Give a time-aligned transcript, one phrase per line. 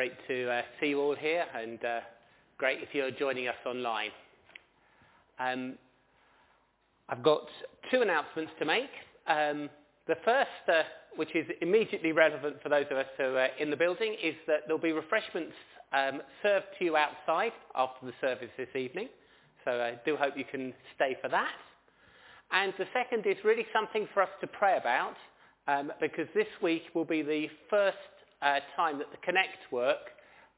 [0.00, 2.00] Great to uh, see you all here and uh,
[2.56, 4.08] great if you're joining us online.
[5.38, 5.74] Um,
[7.10, 7.42] I've got
[7.90, 8.88] two announcements to make.
[9.26, 9.68] Um,
[10.08, 10.84] the first, uh,
[11.16, 14.60] which is immediately relevant for those of us who are in the building, is that
[14.66, 15.52] there'll be refreshments
[15.92, 19.10] um, served to you outside after the service this evening.
[19.66, 21.60] So I do hope you can stay for that.
[22.52, 25.16] And the second is really something for us to pray about
[25.68, 27.98] um, because this week will be the first
[28.42, 30.10] uh, time that the Connect work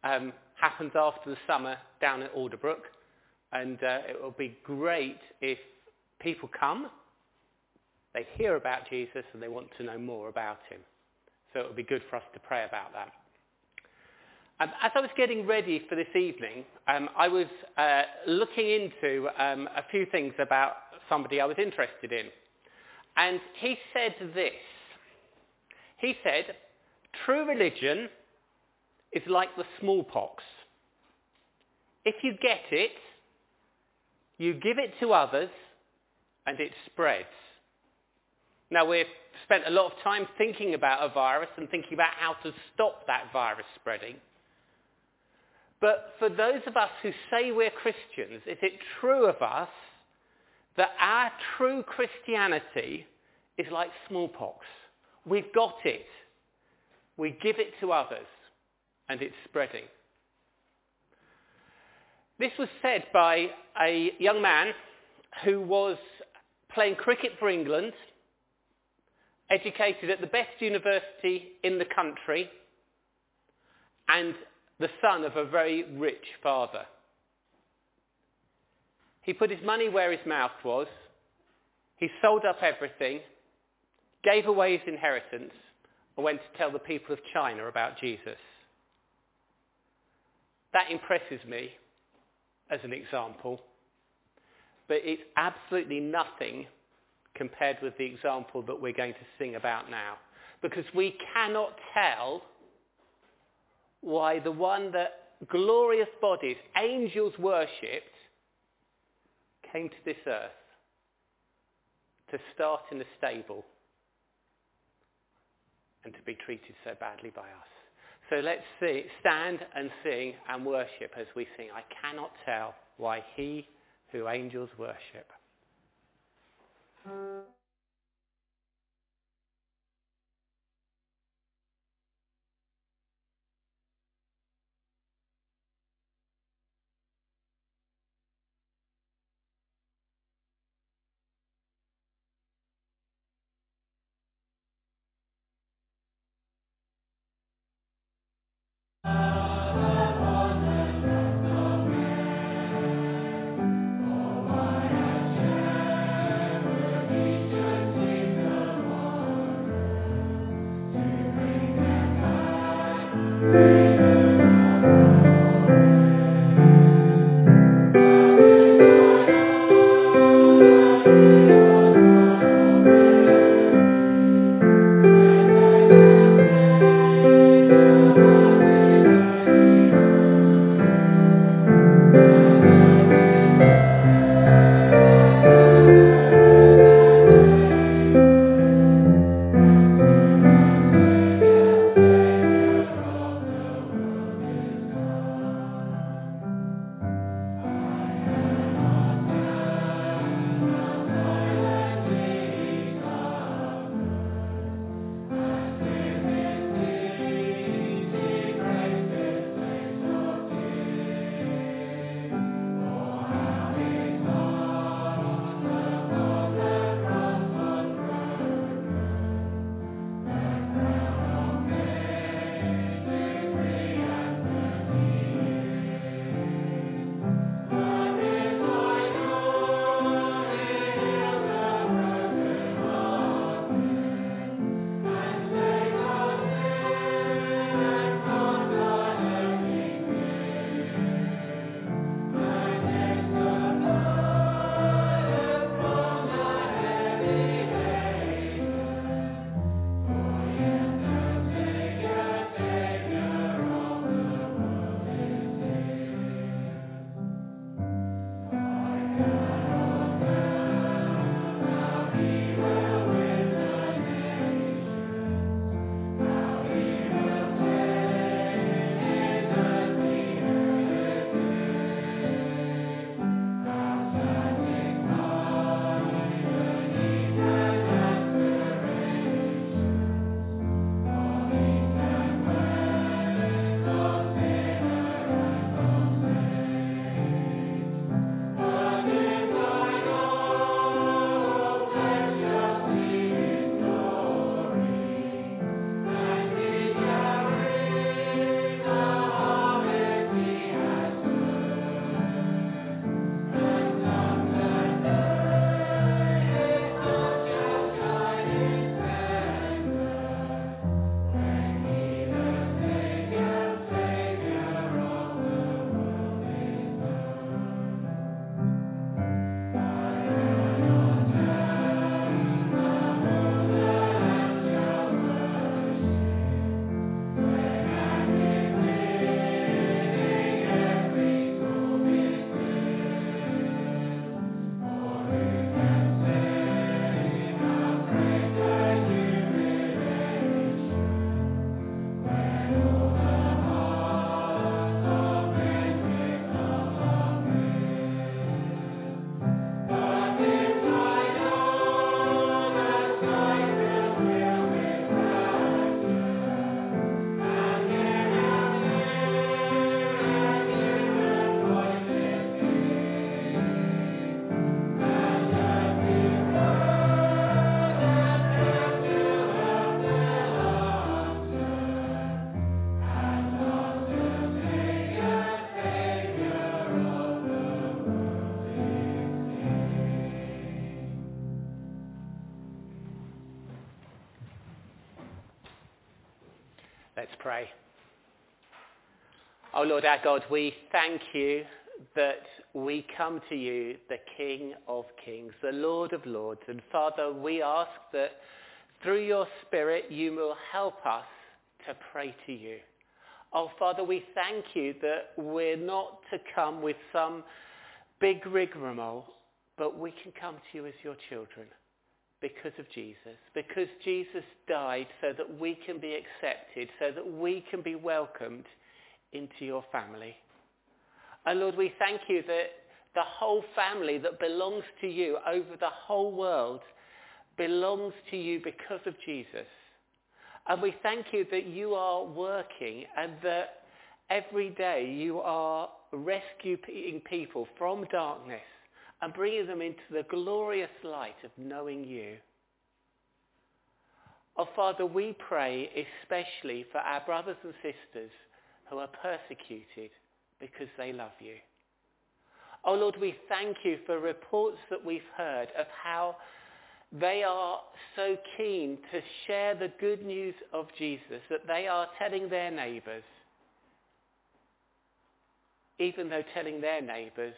[0.04, 2.82] um, happens after the summer down at Alderbrook.
[3.52, 5.58] And uh, it will be great if
[6.20, 6.88] people come,
[8.14, 10.80] they hear about Jesus and they want to know more about him.
[11.52, 13.12] So it would be good for us to pray about that.
[14.60, 19.28] Um, as I was getting ready for this evening, um, I was uh, looking into
[19.38, 20.74] um, a few things about
[21.08, 22.26] somebody I was interested in.
[23.16, 24.52] And he said this.
[25.98, 26.54] He said,
[27.24, 28.08] true religion
[29.12, 30.42] is like the smallpox.
[32.04, 32.92] If you get it,
[34.38, 35.50] you give it to others
[36.46, 37.26] and it spreads.
[38.70, 39.06] Now we've
[39.44, 43.06] spent a lot of time thinking about a virus and thinking about how to stop
[43.06, 44.16] that virus spreading.
[45.80, 49.68] But for those of us who say we're Christians, is it true of us
[50.76, 53.04] that our true Christianity
[53.58, 54.64] is like smallpox?
[55.26, 56.06] We've got it.
[57.16, 58.26] We give it to others
[59.08, 59.84] and it's spreading.
[62.38, 63.48] This was said by
[63.80, 64.72] a young man
[65.44, 65.96] who was
[66.74, 67.92] playing cricket for England,
[69.50, 72.50] educated at the best university in the country,
[74.08, 74.34] and
[74.80, 76.84] the son of a very rich father.
[79.22, 80.88] He put his money where his mouth was.
[81.96, 83.20] He sold up everything,
[84.24, 85.52] gave away his inheritance,
[86.16, 88.38] and went to tell the people of China about Jesus.
[90.72, 91.70] That impresses me
[92.70, 93.60] as an example,
[94.88, 96.66] but it's absolutely nothing
[97.34, 100.14] compared with the example that we're going to sing about now.
[100.60, 102.42] Because we cannot tell
[104.00, 108.14] why the one that glorious bodies, angels worshipped,
[109.72, 110.50] came to this earth
[112.30, 113.64] to start in a stable
[116.04, 117.72] and to be treated so badly by us.
[118.30, 121.68] So let's see, stand and sing and worship as we sing.
[121.74, 123.66] I cannot tell why he
[124.10, 125.26] who angels worship.
[387.42, 387.68] Pray.
[389.74, 391.64] Oh Lord our God, we thank you
[392.14, 392.42] that
[392.72, 396.60] we come to you, the King of Kings, the Lord of Lords.
[396.68, 398.32] And Father, we ask that
[399.02, 401.24] through your Spirit you will help us
[401.88, 402.76] to pray to you.
[403.52, 407.42] Oh Father, we thank you that we're not to come with some
[408.20, 409.24] big rigmarole,
[409.76, 411.66] but we can come to you as your children
[412.42, 417.64] because of Jesus, because Jesus died so that we can be accepted, so that we
[417.70, 418.66] can be welcomed
[419.32, 420.36] into your family.
[421.46, 422.66] And Lord, we thank you that
[423.14, 426.80] the whole family that belongs to you over the whole world
[427.56, 429.66] belongs to you because of Jesus.
[430.68, 433.82] And we thank you that you are working and that
[434.30, 438.60] every day you are rescuing people from darkness
[439.22, 442.34] and bringing them into the glorious light of knowing you.
[444.56, 445.88] Oh, Father, we pray
[446.22, 448.30] especially for our brothers and sisters
[448.90, 450.10] who are persecuted
[450.60, 451.54] because they love you.
[452.84, 456.36] Oh, Lord, we thank you for reports that we've heard of how
[457.12, 457.80] they are
[458.16, 463.22] so keen to share the good news of Jesus that they are telling their neighbours,
[466.00, 467.54] even though telling their neighbours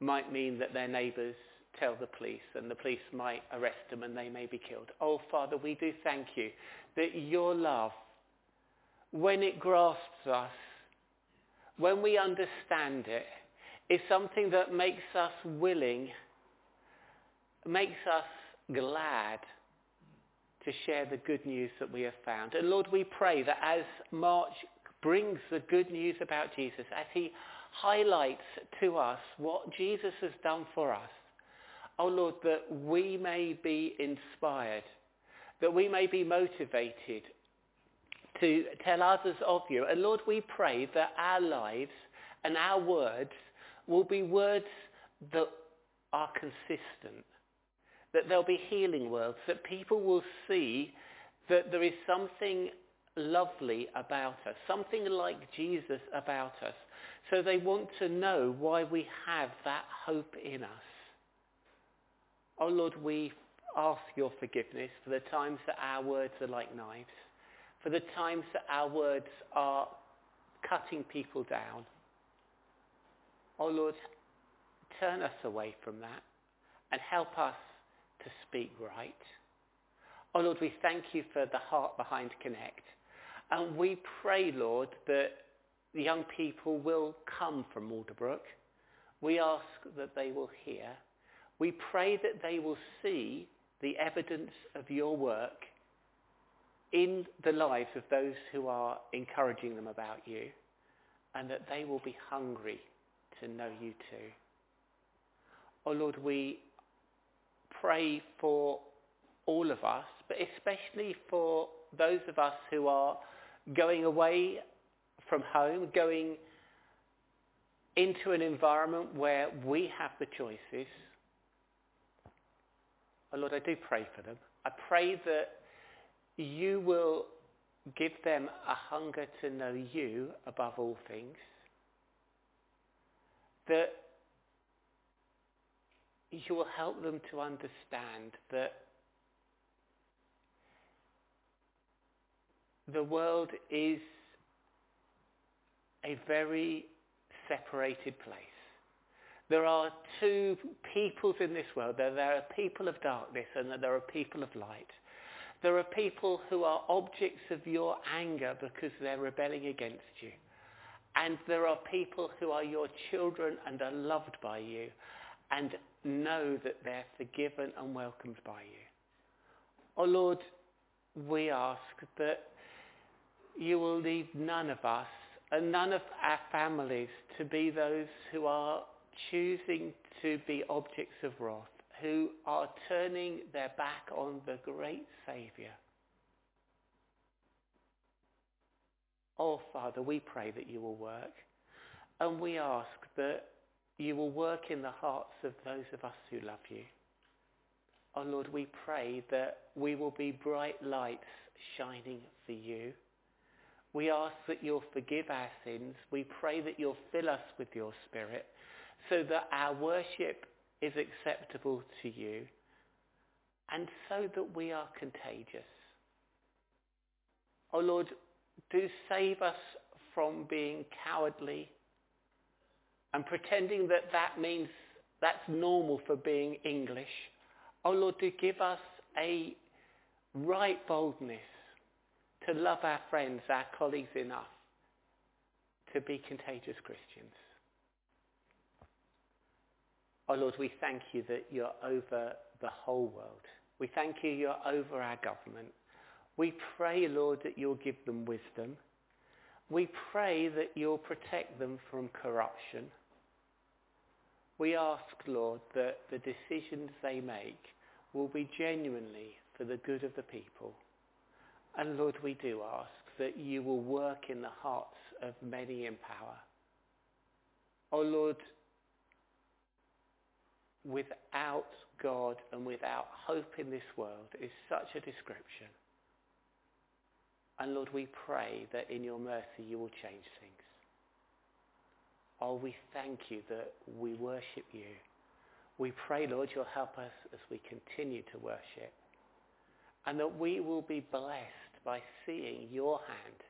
[0.00, 1.34] might mean that their neighbours
[1.78, 4.90] tell the police and the police might arrest them and they may be killed.
[5.00, 6.50] Oh, Father, we do thank you
[6.96, 7.92] that your love,
[9.12, 10.50] when it grasps us,
[11.78, 13.26] when we understand it,
[13.88, 16.08] is something that makes us willing,
[17.66, 18.24] makes us
[18.74, 19.38] glad
[20.64, 22.54] to share the good news that we have found.
[22.54, 24.50] And Lord, we pray that as Mark
[25.02, 27.30] brings the good news about Jesus, as he
[27.80, 28.42] highlights
[28.80, 31.10] to us what Jesus has done for us.
[31.98, 34.84] Oh Lord, that we may be inspired,
[35.60, 37.22] that we may be motivated
[38.40, 39.84] to tell others of you.
[39.88, 41.90] And Lord, we pray that our lives
[42.44, 43.32] and our words
[43.86, 44.66] will be words
[45.32, 45.48] that
[46.12, 47.24] are consistent,
[48.12, 50.92] that there'll be healing words, that people will see
[51.48, 52.70] that there is something
[53.16, 56.74] lovely about us, something like Jesus about us,
[57.30, 60.70] so they want to know why we have that hope in us.
[62.58, 63.32] Oh Lord, we
[63.76, 67.06] ask your forgiveness for the times that our words are like knives,
[67.82, 69.86] for the times that our words are
[70.68, 71.84] cutting people down.
[73.58, 73.94] Oh Lord,
[74.98, 76.22] turn us away from that
[76.92, 77.54] and help us
[78.24, 79.14] to speak right.
[80.34, 82.82] Oh Lord, we thank you for the heart behind Connect.
[83.50, 85.30] And we pray, Lord, that
[85.98, 88.46] the young people will come from Alderbrook.
[89.20, 89.64] We ask
[89.96, 90.86] that they will hear.
[91.58, 93.48] We pray that they will see
[93.82, 95.64] the evidence of your work
[96.92, 100.42] in the lives of those who are encouraging them about you
[101.34, 102.78] and that they will be hungry
[103.40, 104.28] to know you too.
[105.84, 106.60] Oh Lord, we
[107.80, 108.78] pray for
[109.46, 111.66] all of us, but especially for
[111.98, 113.18] those of us who are
[113.74, 114.60] going away
[115.28, 116.36] from home, going
[117.96, 120.86] into an environment where we have the choices.
[123.32, 124.36] Oh Lord, I do pray for them.
[124.64, 125.50] I pray that
[126.36, 127.26] you will
[127.96, 131.36] give them a hunger to know you above all things.
[133.66, 133.88] That
[136.30, 138.72] you will help them to understand that
[142.92, 143.98] the world is
[146.08, 146.86] a very
[147.48, 148.34] separated place.
[149.50, 150.56] There are two
[150.94, 151.96] peoples in this world.
[151.98, 154.90] There, are people of darkness and there are people of light.
[155.62, 160.30] There are people who are objects of your anger because they're rebelling against you.
[161.16, 164.88] And there are people who are your children and are loved by you
[165.50, 165.72] and
[166.04, 168.84] know that they're forgiven and welcomed by you.
[169.96, 170.38] Oh Lord,
[171.28, 171.80] we ask
[172.18, 172.44] that
[173.58, 175.06] you will leave none of us
[175.50, 178.82] and none of our families to be those who are
[179.30, 181.66] choosing to be objects of wrath,
[182.02, 185.72] who are turning their back on the great Saviour.
[189.38, 191.32] Oh, Father, we pray that you will work.
[192.20, 193.44] And we ask that
[193.96, 196.82] you will work in the hearts of those of us who love you.
[198.16, 201.22] Oh, Lord, we pray that we will be bright lights
[201.76, 202.92] shining for you.
[203.92, 205.94] We ask that you'll forgive our sins.
[206.10, 208.46] We pray that you'll fill us with your Spirit
[209.08, 210.46] so that our worship
[210.82, 212.42] is acceptable to you
[213.72, 215.66] and so that we are contagious.
[217.72, 218.08] Oh Lord,
[218.70, 219.56] do save us
[220.14, 221.68] from being cowardly
[223.14, 224.68] and pretending that that means
[225.20, 227.06] that's normal for being English.
[227.84, 228.78] Oh Lord, do give us
[229.18, 229.56] a
[230.34, 231.40] right boldness
[232.46, 234.46] to love our friends, our colleagues enough
[235.92, 237.34] to be contagious Christians.
[240.28, 243.46] Oh Lord, we thank you that you're over the whole world.
[243.78, 245.68] We thank you you're over our government.
[246.36, 248.76] We pray, Lord, that you'll give them wisdom.
[249.70, 252.84] We pray that you'll protect them from corruption.
[254.58, 257.58] We ask, Lord, that the decisions they make
[258.12, 260.74] will be genuinely for the good of the people.
[261.78, 265.94] And Lord, we do ask that you will work in the hearts of many in
[265.94, 266.36] power.
[267.92, 268.36] Oh Lord,
[270.84, 271.66] without
[272.02, 275.68] God and without hope in this world is such a description.
[277.60, 280.52] And Lord, we pray that in your mercy you will change things.
[282.40, 284.94] Oh, we thank you that we worship you.
[285.76, 288.92] We pray, Lord, you'll help us as we continue to worship.
[290.06, 293.42] And that we will be blessed by seeing your hand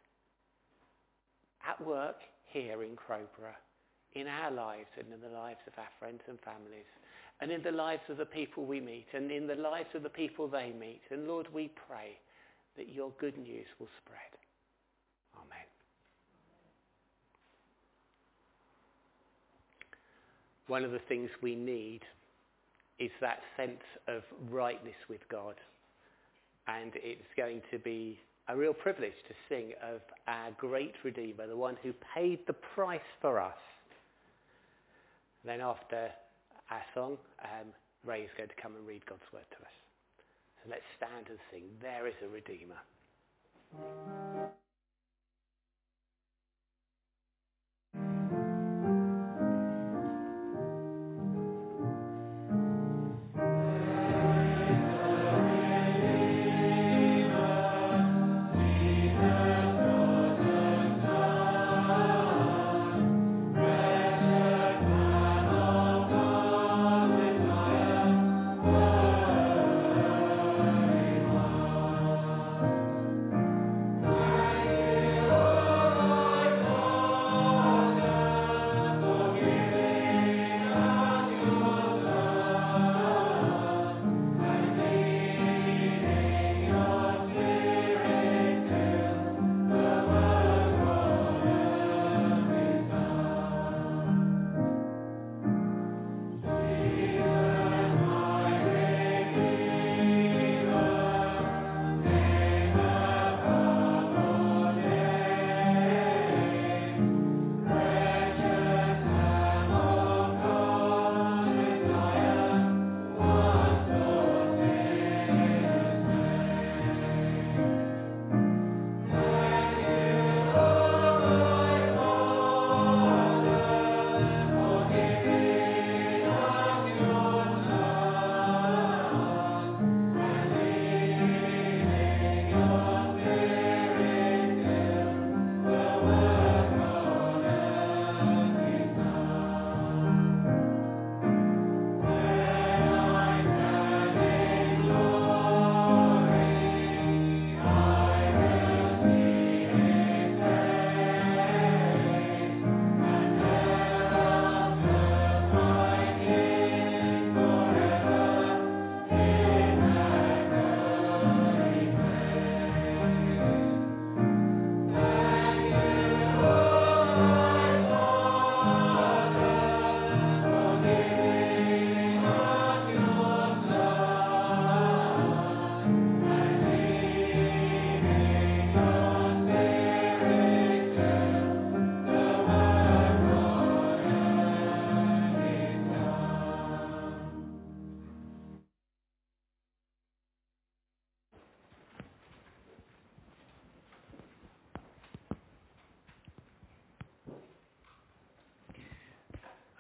[1.69, 2.17] at work
[2.47, 3.57] here in Crowborough,
[4.15, 6.87] in our lives and in the lives of our friends and families,
[7.41, 10.09] and in the lives of the people we meet, and in the lives of the
[10.09, 11.03] people they meet.
[11.11, 12.19] And Lord, we pray
[12.77, 14.19] that your good news will spread.
[15.37, 15.67] Amen.
[20.67, 22.01] One of the things we need
[22.99, 25.55] is that sense of rightness with God.
[26.69, 31.57] And it's going to be a real privilege to sing of our great Redeemer, the
[31.57, 33.57] one who paid the price for us.
[35.45, 36.11] Then after
[36.71, 37.69] our song, um,
[38.05, 39.73] Ray is going to come and read God's word to us.
[40.63, 42.79] So let's stand and sing, There is a Redeemer.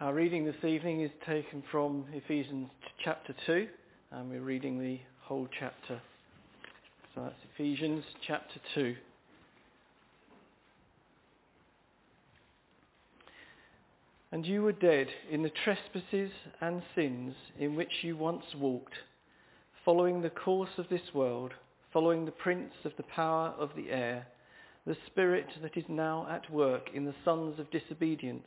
[0.08, 2.70] Our reading this evening is taken from Ephesians
[3.04, 3.68] chapter 2,
[4.12, 6.00] and we're reading the whole chapter.
[7.14, 8.96] So that's Ephesians chapter 2.
[14.32, 16.30] And you were dead in the trespasses
[16.62, 18.94] and sins in which you once walked,
[19.84, 21.52] following the course of this world,
[21.92, 24.26] following the prince of the power of the air,
[24.86, 28.46] the spirit that is now at work in the sons of disobedience,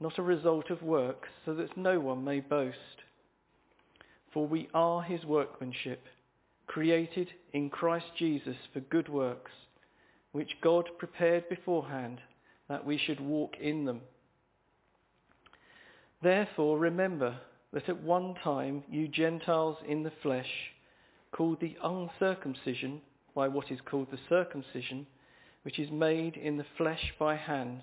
[0.00, 2.76] not a result of works, so that no one may boast.
[4.32, 6.02] For we are his workmanship,
[6.66, 9.50] created in Christ Jesus for good works,
[10.32, 12.18] which God prepared beforehand
[12.68, 14.00] that we should walk in them.
[16.22, 17.36] Therefore remember
[17.72, 20.50] that at one time you Gentiles in the flesh,
[21.32, 23.00] called the uncircumcision
[23.34, 25.06] by what is called the circumcision,
[25.62, 27.82] which is made in the flesh by hands.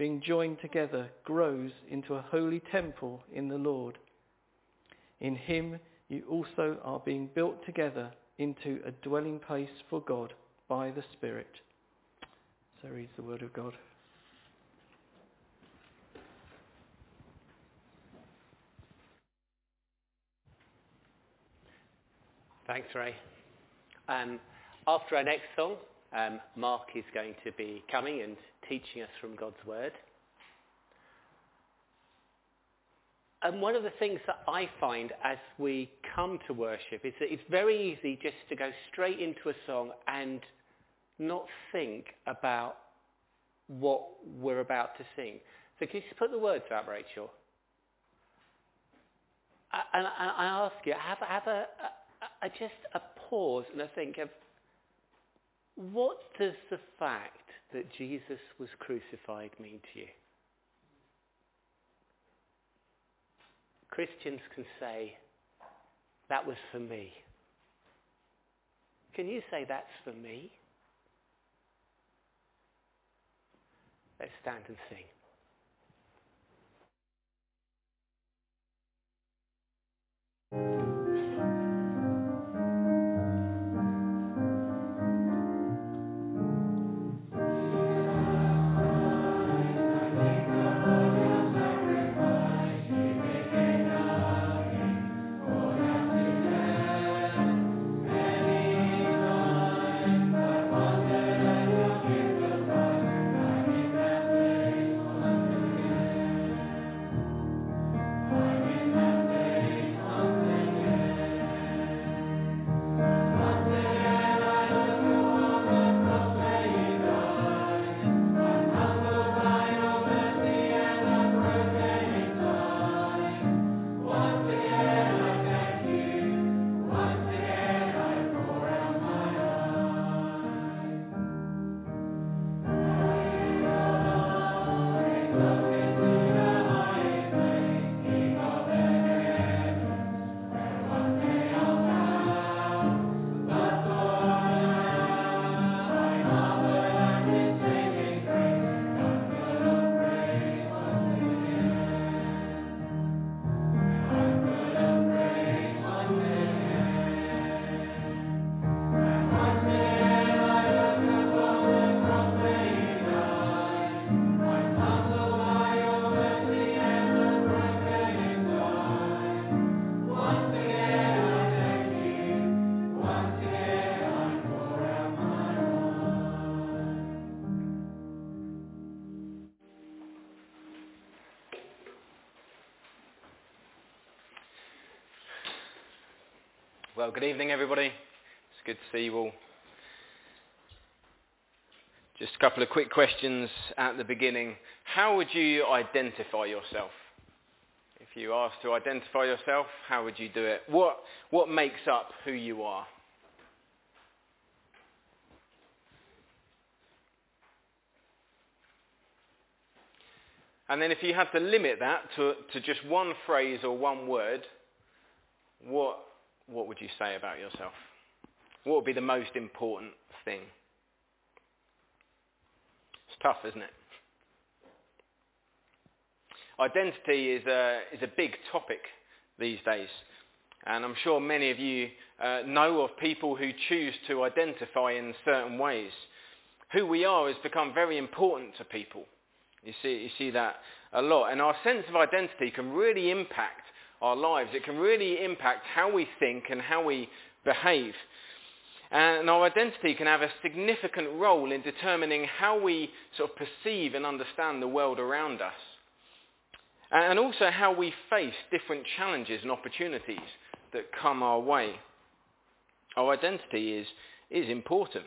[0.00, 3.98] being joined together, grows into a holy temple in the Lord.
[5.20, 10.32] In him you also are being built together into a dwelling place for God
[10.70, 11.50] by the Spirit.
[12.80, 13.74] So reads the word of God.
[22.66, 23.14] Thanks, Ray.
[24.08, 24.40] Um,
[24.86, 25.76] after our next song,
[26.16, 28.36] um, Mark is going to be coming and
[28.68, 29.92] teaching us from God's Word.
[33.42, 37.32] And one of the things that I find as we come to worship is that
[37.32, 40.40] it's very easy just to go straight into a song and
[41.18, 42.76] not think about
[43.68, 44.02] what
[44.38, 45.38] we're about to sing.
[45.78, 47.30] So can you just put the words out, Rachel?
[49.94, 51.66] And I ask you, have, have a,
[52.42, 54.28] a, a, just a pause and a think of
[55.80, 57.38] what does the fact
[57.72, 60.06] that Jesus was crucified mean to you?
[63.88, 65.16] Christians can say,
[66.28, 67.14] that was for me.
[69.14, 70.50] Can you say that's for me?
[74.20, 75.04] Let's stand and sing.
[187.00, 187.86] Well, good evening, everybody.
[187.86, 189.32] It's good to see you all.
[192.18, 194.54] Just a couple of quick questions at the beginning.
[194.84, 196.90] How would you identify yourself?
[197.98, 200.60] If you asked to identify yourself, how would you do it?
[200.68, 200.98] What,
[201.30, 202.86] what makes up who you are?
[210.68, 214.06] And then if you had to limit that to, to just one phrase or one
[214.06, 214.42] word,
[215.66, 216.00] what,
[216.50, 217.72] what would you say about yourself?
[218.64, 219.92] What would be the most important
[220.24, 220.40] thing?
[223.08, 223.70] It's tough, isn't it?
[226.58, 228.80] Identity is a, is a big topic
[229.38, 229.88] these days.
[230.66, 231.88] And I'm sure many of you
[232.22, 235.90] uh, know of people who choose to identify in certain ways.
[236.72, 239.04] Who we are has become very important to people.
[239.64, 240.56] You see, you see that
[240.92, 241.30] a lot.
[241.30, 243.62] And our sense of identity can really impact
[244.00, 244.50] our lives.
[244.52, 247.08] It can really impact how we think and how we
[247.44, 247.94] behave.
[248.90, 253.94] And our identity can have a significant role in determining how we sort of perceive
[253.94, 255.52] and understand the world around us.
[256.90, 260.18] And also how we face different challenges and opportunities
[260.72, 261.74] that come our way.
[262.96, 263.86] Our identity is,
[264.28, 265.04] is important.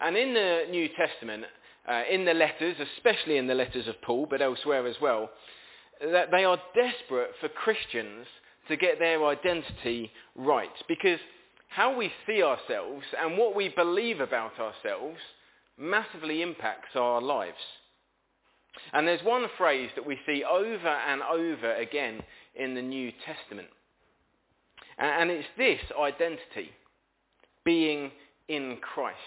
[0.00, 1.44] And in the New Testament,
[1.88, 5.30] uh, in the letters, especially in the letters of Paul, but elsewhere as well,
[6.12, 8.26] that they are desperate for Christians
[8.68, 10.70] to get their identity right.
[10.88, 11.18] Because
[11.68, 15.18] how we see ourselves and what we believe about ourselves
[15.78, 17.58] massively impacts our lives.
[18.92, 22.20] And there's one phrase that we see over and over again
[22.54, 23.68] in the New Testament.
[24.98, 26.70] And it's this identity,
[27.64, 28.12] being
[28.48, 29.18] in Christ.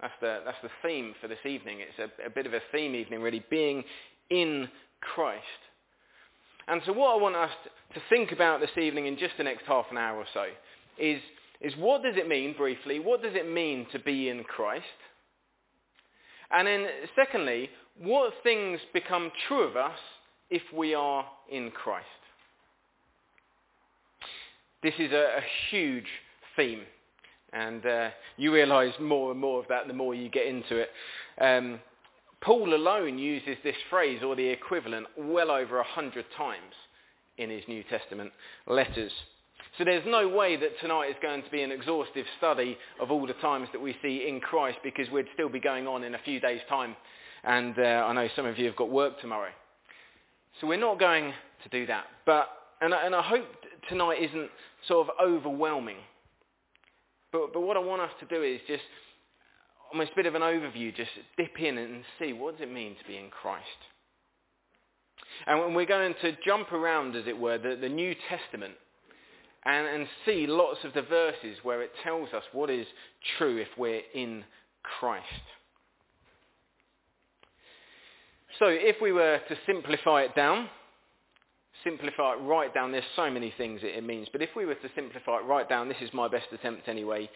[0.00, 1.78] That's the, that's the theme for this evening.
[1.80, 3.84] It's a, a bit of a theme evening, really, being
[4.30, 4.68] in
[5.00, 5.42] Christ.
[6.68, 7.50] And so what I want us
[7.94, 10.44] to think about this evening in just the next half an hour or so
[10.98, 11.20] is,
[11.60, 14.84] is what does it mean, briefly, what does it mean to be in Christ?
[16.50, 19.98] And then secondly, what things become true of us
[20.50, 22.06] if we are in Christ?
[24.82, 26.06] This is a, a huge
[26.54, 26.82] theme.
[27.52, 30.90] And uh, you realise more and more of that the more you get into it.
[31.40, 31.80] Um,
[32.40, 36.74] Paul alone uses this phrase or the equivalent well over a hundred times
[37.36, 38.32] in his New Testament
[38.66, 39.12] letters.
[39.76, 43.26] So there's no way that tonight is going to be an exhaustive study of all
[43.26, 46.18] the times that we see in Christ because we'd still be going on in a
[46.24, 46.96] few days' time.
[47.44, 49.50] And uh, I know some of you have got work tomorrow.
[50.60, 52.06] So we're not going to do that.
[52.26, 52.48] But,
[52.80, 53.46] and, and I hope
[53.88, 54.50] tonight isn't
[54.86, 55.98] sort of overwhelming.
[57.30, 58.82] But, but what I want us to do is just
[59.92, 62.96] almost a bit of an overview, just dip in and see what does it mean
[62.96, 63.64] to be in Christ.
[65.46, 68.74] And we're going to jump around, as it were, the, the New Testament
[69.64, 72.86] and, and see lots of the verses where it tells us what is
[73.36, 74.44] true if we're in
[74.98, 75.24] Christ.
[78.58, 80.68] So if we were to simplify it down,
[81.84, 84.88] simplify it right down, there's so many things it means, but if we were to
[84.96, 87.28] simplify it right down, this is my best attempt anyway,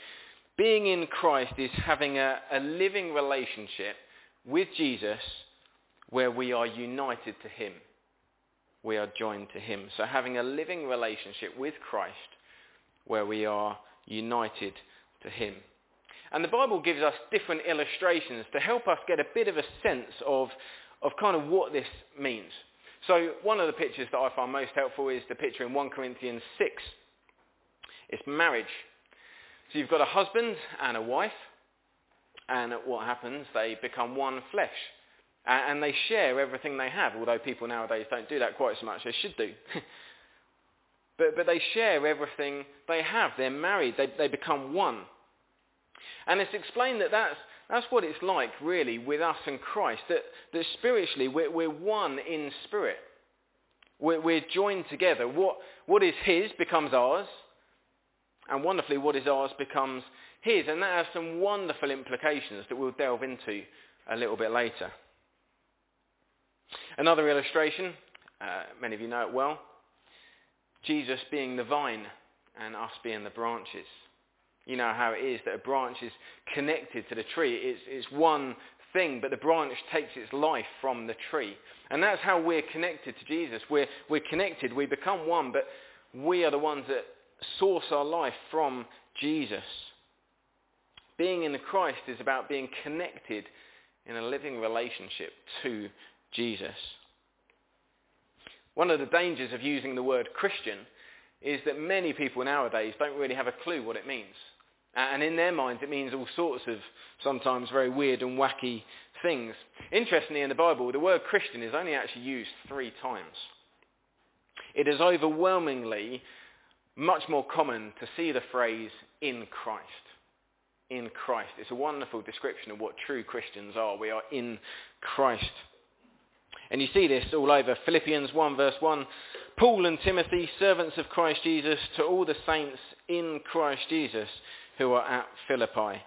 [0.56, 3.96] being in Christ is having a, a living relationship
[4.44, 5.18] with Jesus
[6.10, 7.72] where we are united to him.
[8.82, 9.88] We are joined to him.
[9.96, 12.16] So having a living relationship with Christ
[13.06, 14.74] where we are united
[15.22, 15.54] to him.
[16.32, 19.62] And the Bible gives us different illustrations to help us get a bit of a
[19.82, 20.48] sense of,
[21.02, 21.86] of kind of what this
[22.18, 22.50] means.
[23.06, 25.90] So one of the pictures that I find most helpful is the picture in 1
[25.90, 26.70] Corinthians 6.
[28.10, 28.64] It's marriage.
[29.72, 31.32] So you've got a husband and a wife,
[32.48, 33.46] and what happens?
[33.54, 34.70] They become one flesh.
[35.46, 39.02] And they share everything they have, although people nowadays don't do that quite so much.
[39.04, 39.52] They should do.
[41.18, 43.32] but, but they share everything they have.
[43.36, 43.94] They're married.
[43.96, 45.00] They, they become one.
[46.26, 47.36] And it's explained that that's,
[47.68, 52.18] that's what it's like, really, with us and Christ, that, that spiritually we're, we're one
[52.18, 52.98] in spirit.
[53.98, 55.26] We're, we're joined together.
[55.26, 55.56] What,
[55.86, 57.26] what is his becomes ours,
[58.50, 60.02] and wonderfully, what is ours becomes
[60.40, 60.66] his.
[60.68, 63.62] And that has some wonderful implications that we'll delve into
[64.10, 64.90] a little bit later.
[66.98, 67.92] Another illustration,
[68.40, 69.58] uh, many of you know it well,
[70.84, 72.06] Jesus being the vine
[72.60, 73.86] and us being the branches.
[74.66, 76.12] You know how it is that a branch is
[76.54, 77.56] connected to the tree.
[77.56, 78.54] It's, it's one
[78.92, 81.56] thing, but the branch takes its life from the tree.
[81.90, 83.62] And that's how we're connected to Jesus.
[83.70, 85.66] We're, we're connected, we become one, but
[86.14, 87.04] we are the ones that
[87.58, 88.86] source our life from
[89.20, 89.64] Jesus.
[91.18, 93.44] Being in the Christ is about being connected
[94.06, 95.88] in a living relationship to
[96.32, 96.74] Jesus.
[98.74, 100.78] One of the dangers of using the word Christian
[101.42, 104.34] is that many people nowadays don't really have a clue what it means.
[104.94, 106.76] And in their minds, it means all sorts of
[107.22, 108.82] sometimes very weird and wacky
[109.22, 109.54] things.
[109.90, 113.36] Interestingly, in the Bible, the word Christian is only actually used three times.
[114.74, 116.22] It is overwhelmingly
[116.96, 119.86] much more common to see the phrase in Christ.
[120.90, 121.50] In Christ.
[121.58, 123.96] It's a wonderful description of what true Christians are.
[123.96, 124.58] We are in
[125.00, 125.50] Christ.
[126.70, 129.06] And you see this all over Philippians 1 verse 1.
[129.58, 132.78] Paul and Timothy, servants of Christ Jesus, to all the saints
[133.08, 134.28] in Christ Jesus
[134.78, 136.00] who are at Philippi.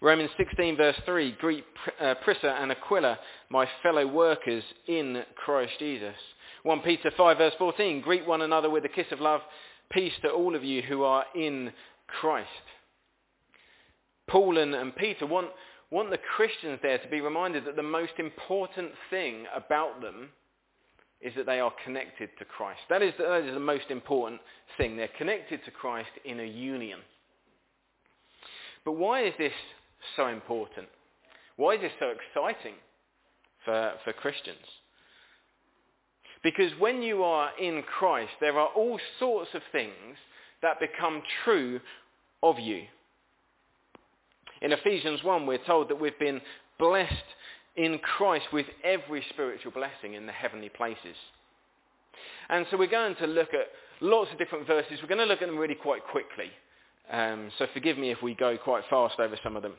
[0.00, 1.64] Romans 16 verse 3, greet
[2.00, 3.18] uh, Prisca and Aquila,
[3.50, 6.16] my fellow workers in Christ Jesus.
[6.64, 9.40] 1 Peter 5 verse 14, greet one another with a kiss of love,
[9.90, 11.72] peace to all of you who are in
[12.06, 12.48] Christ.
[14.28, 15.48] Paul and, and Peter want,
[15.90, 20.30] want the Christians there to be reminded that the most important thing about them
[21.20, 22.80] is that they are connected to Christ.
[22.88, 24.40] That is, that is the most important
[24.78, 24.96] thing.
[24.96, 27.00] They're connected to Christ in a union.
[28.84, 29.52] But why is this
[30.16, 30.86] so important?
[31.56, 32.74] Why is this so exciting
[33.64, 34.56] for, for Christians?
[36.42, 40.16] Because when you are in Christ, there are all sorts of things
[40.62, 41.80] that become true
[42.42, 42.82] of you.
[44.62, 46.40] In Ephesians 1, we're told that we've been
[46.78, 47.12] blessed
[47.76, 51.16] in Christ with every spiritual blessing in the heavenly places.
[52.48, 53.68] And so we're going to look at
[54.00, 54.98] lots of different verses.
[55.02, 56.50] We're going to look at them really quite quickly.
[57.10, 59.74] Um, so forgive me if we go quite fast over some of them.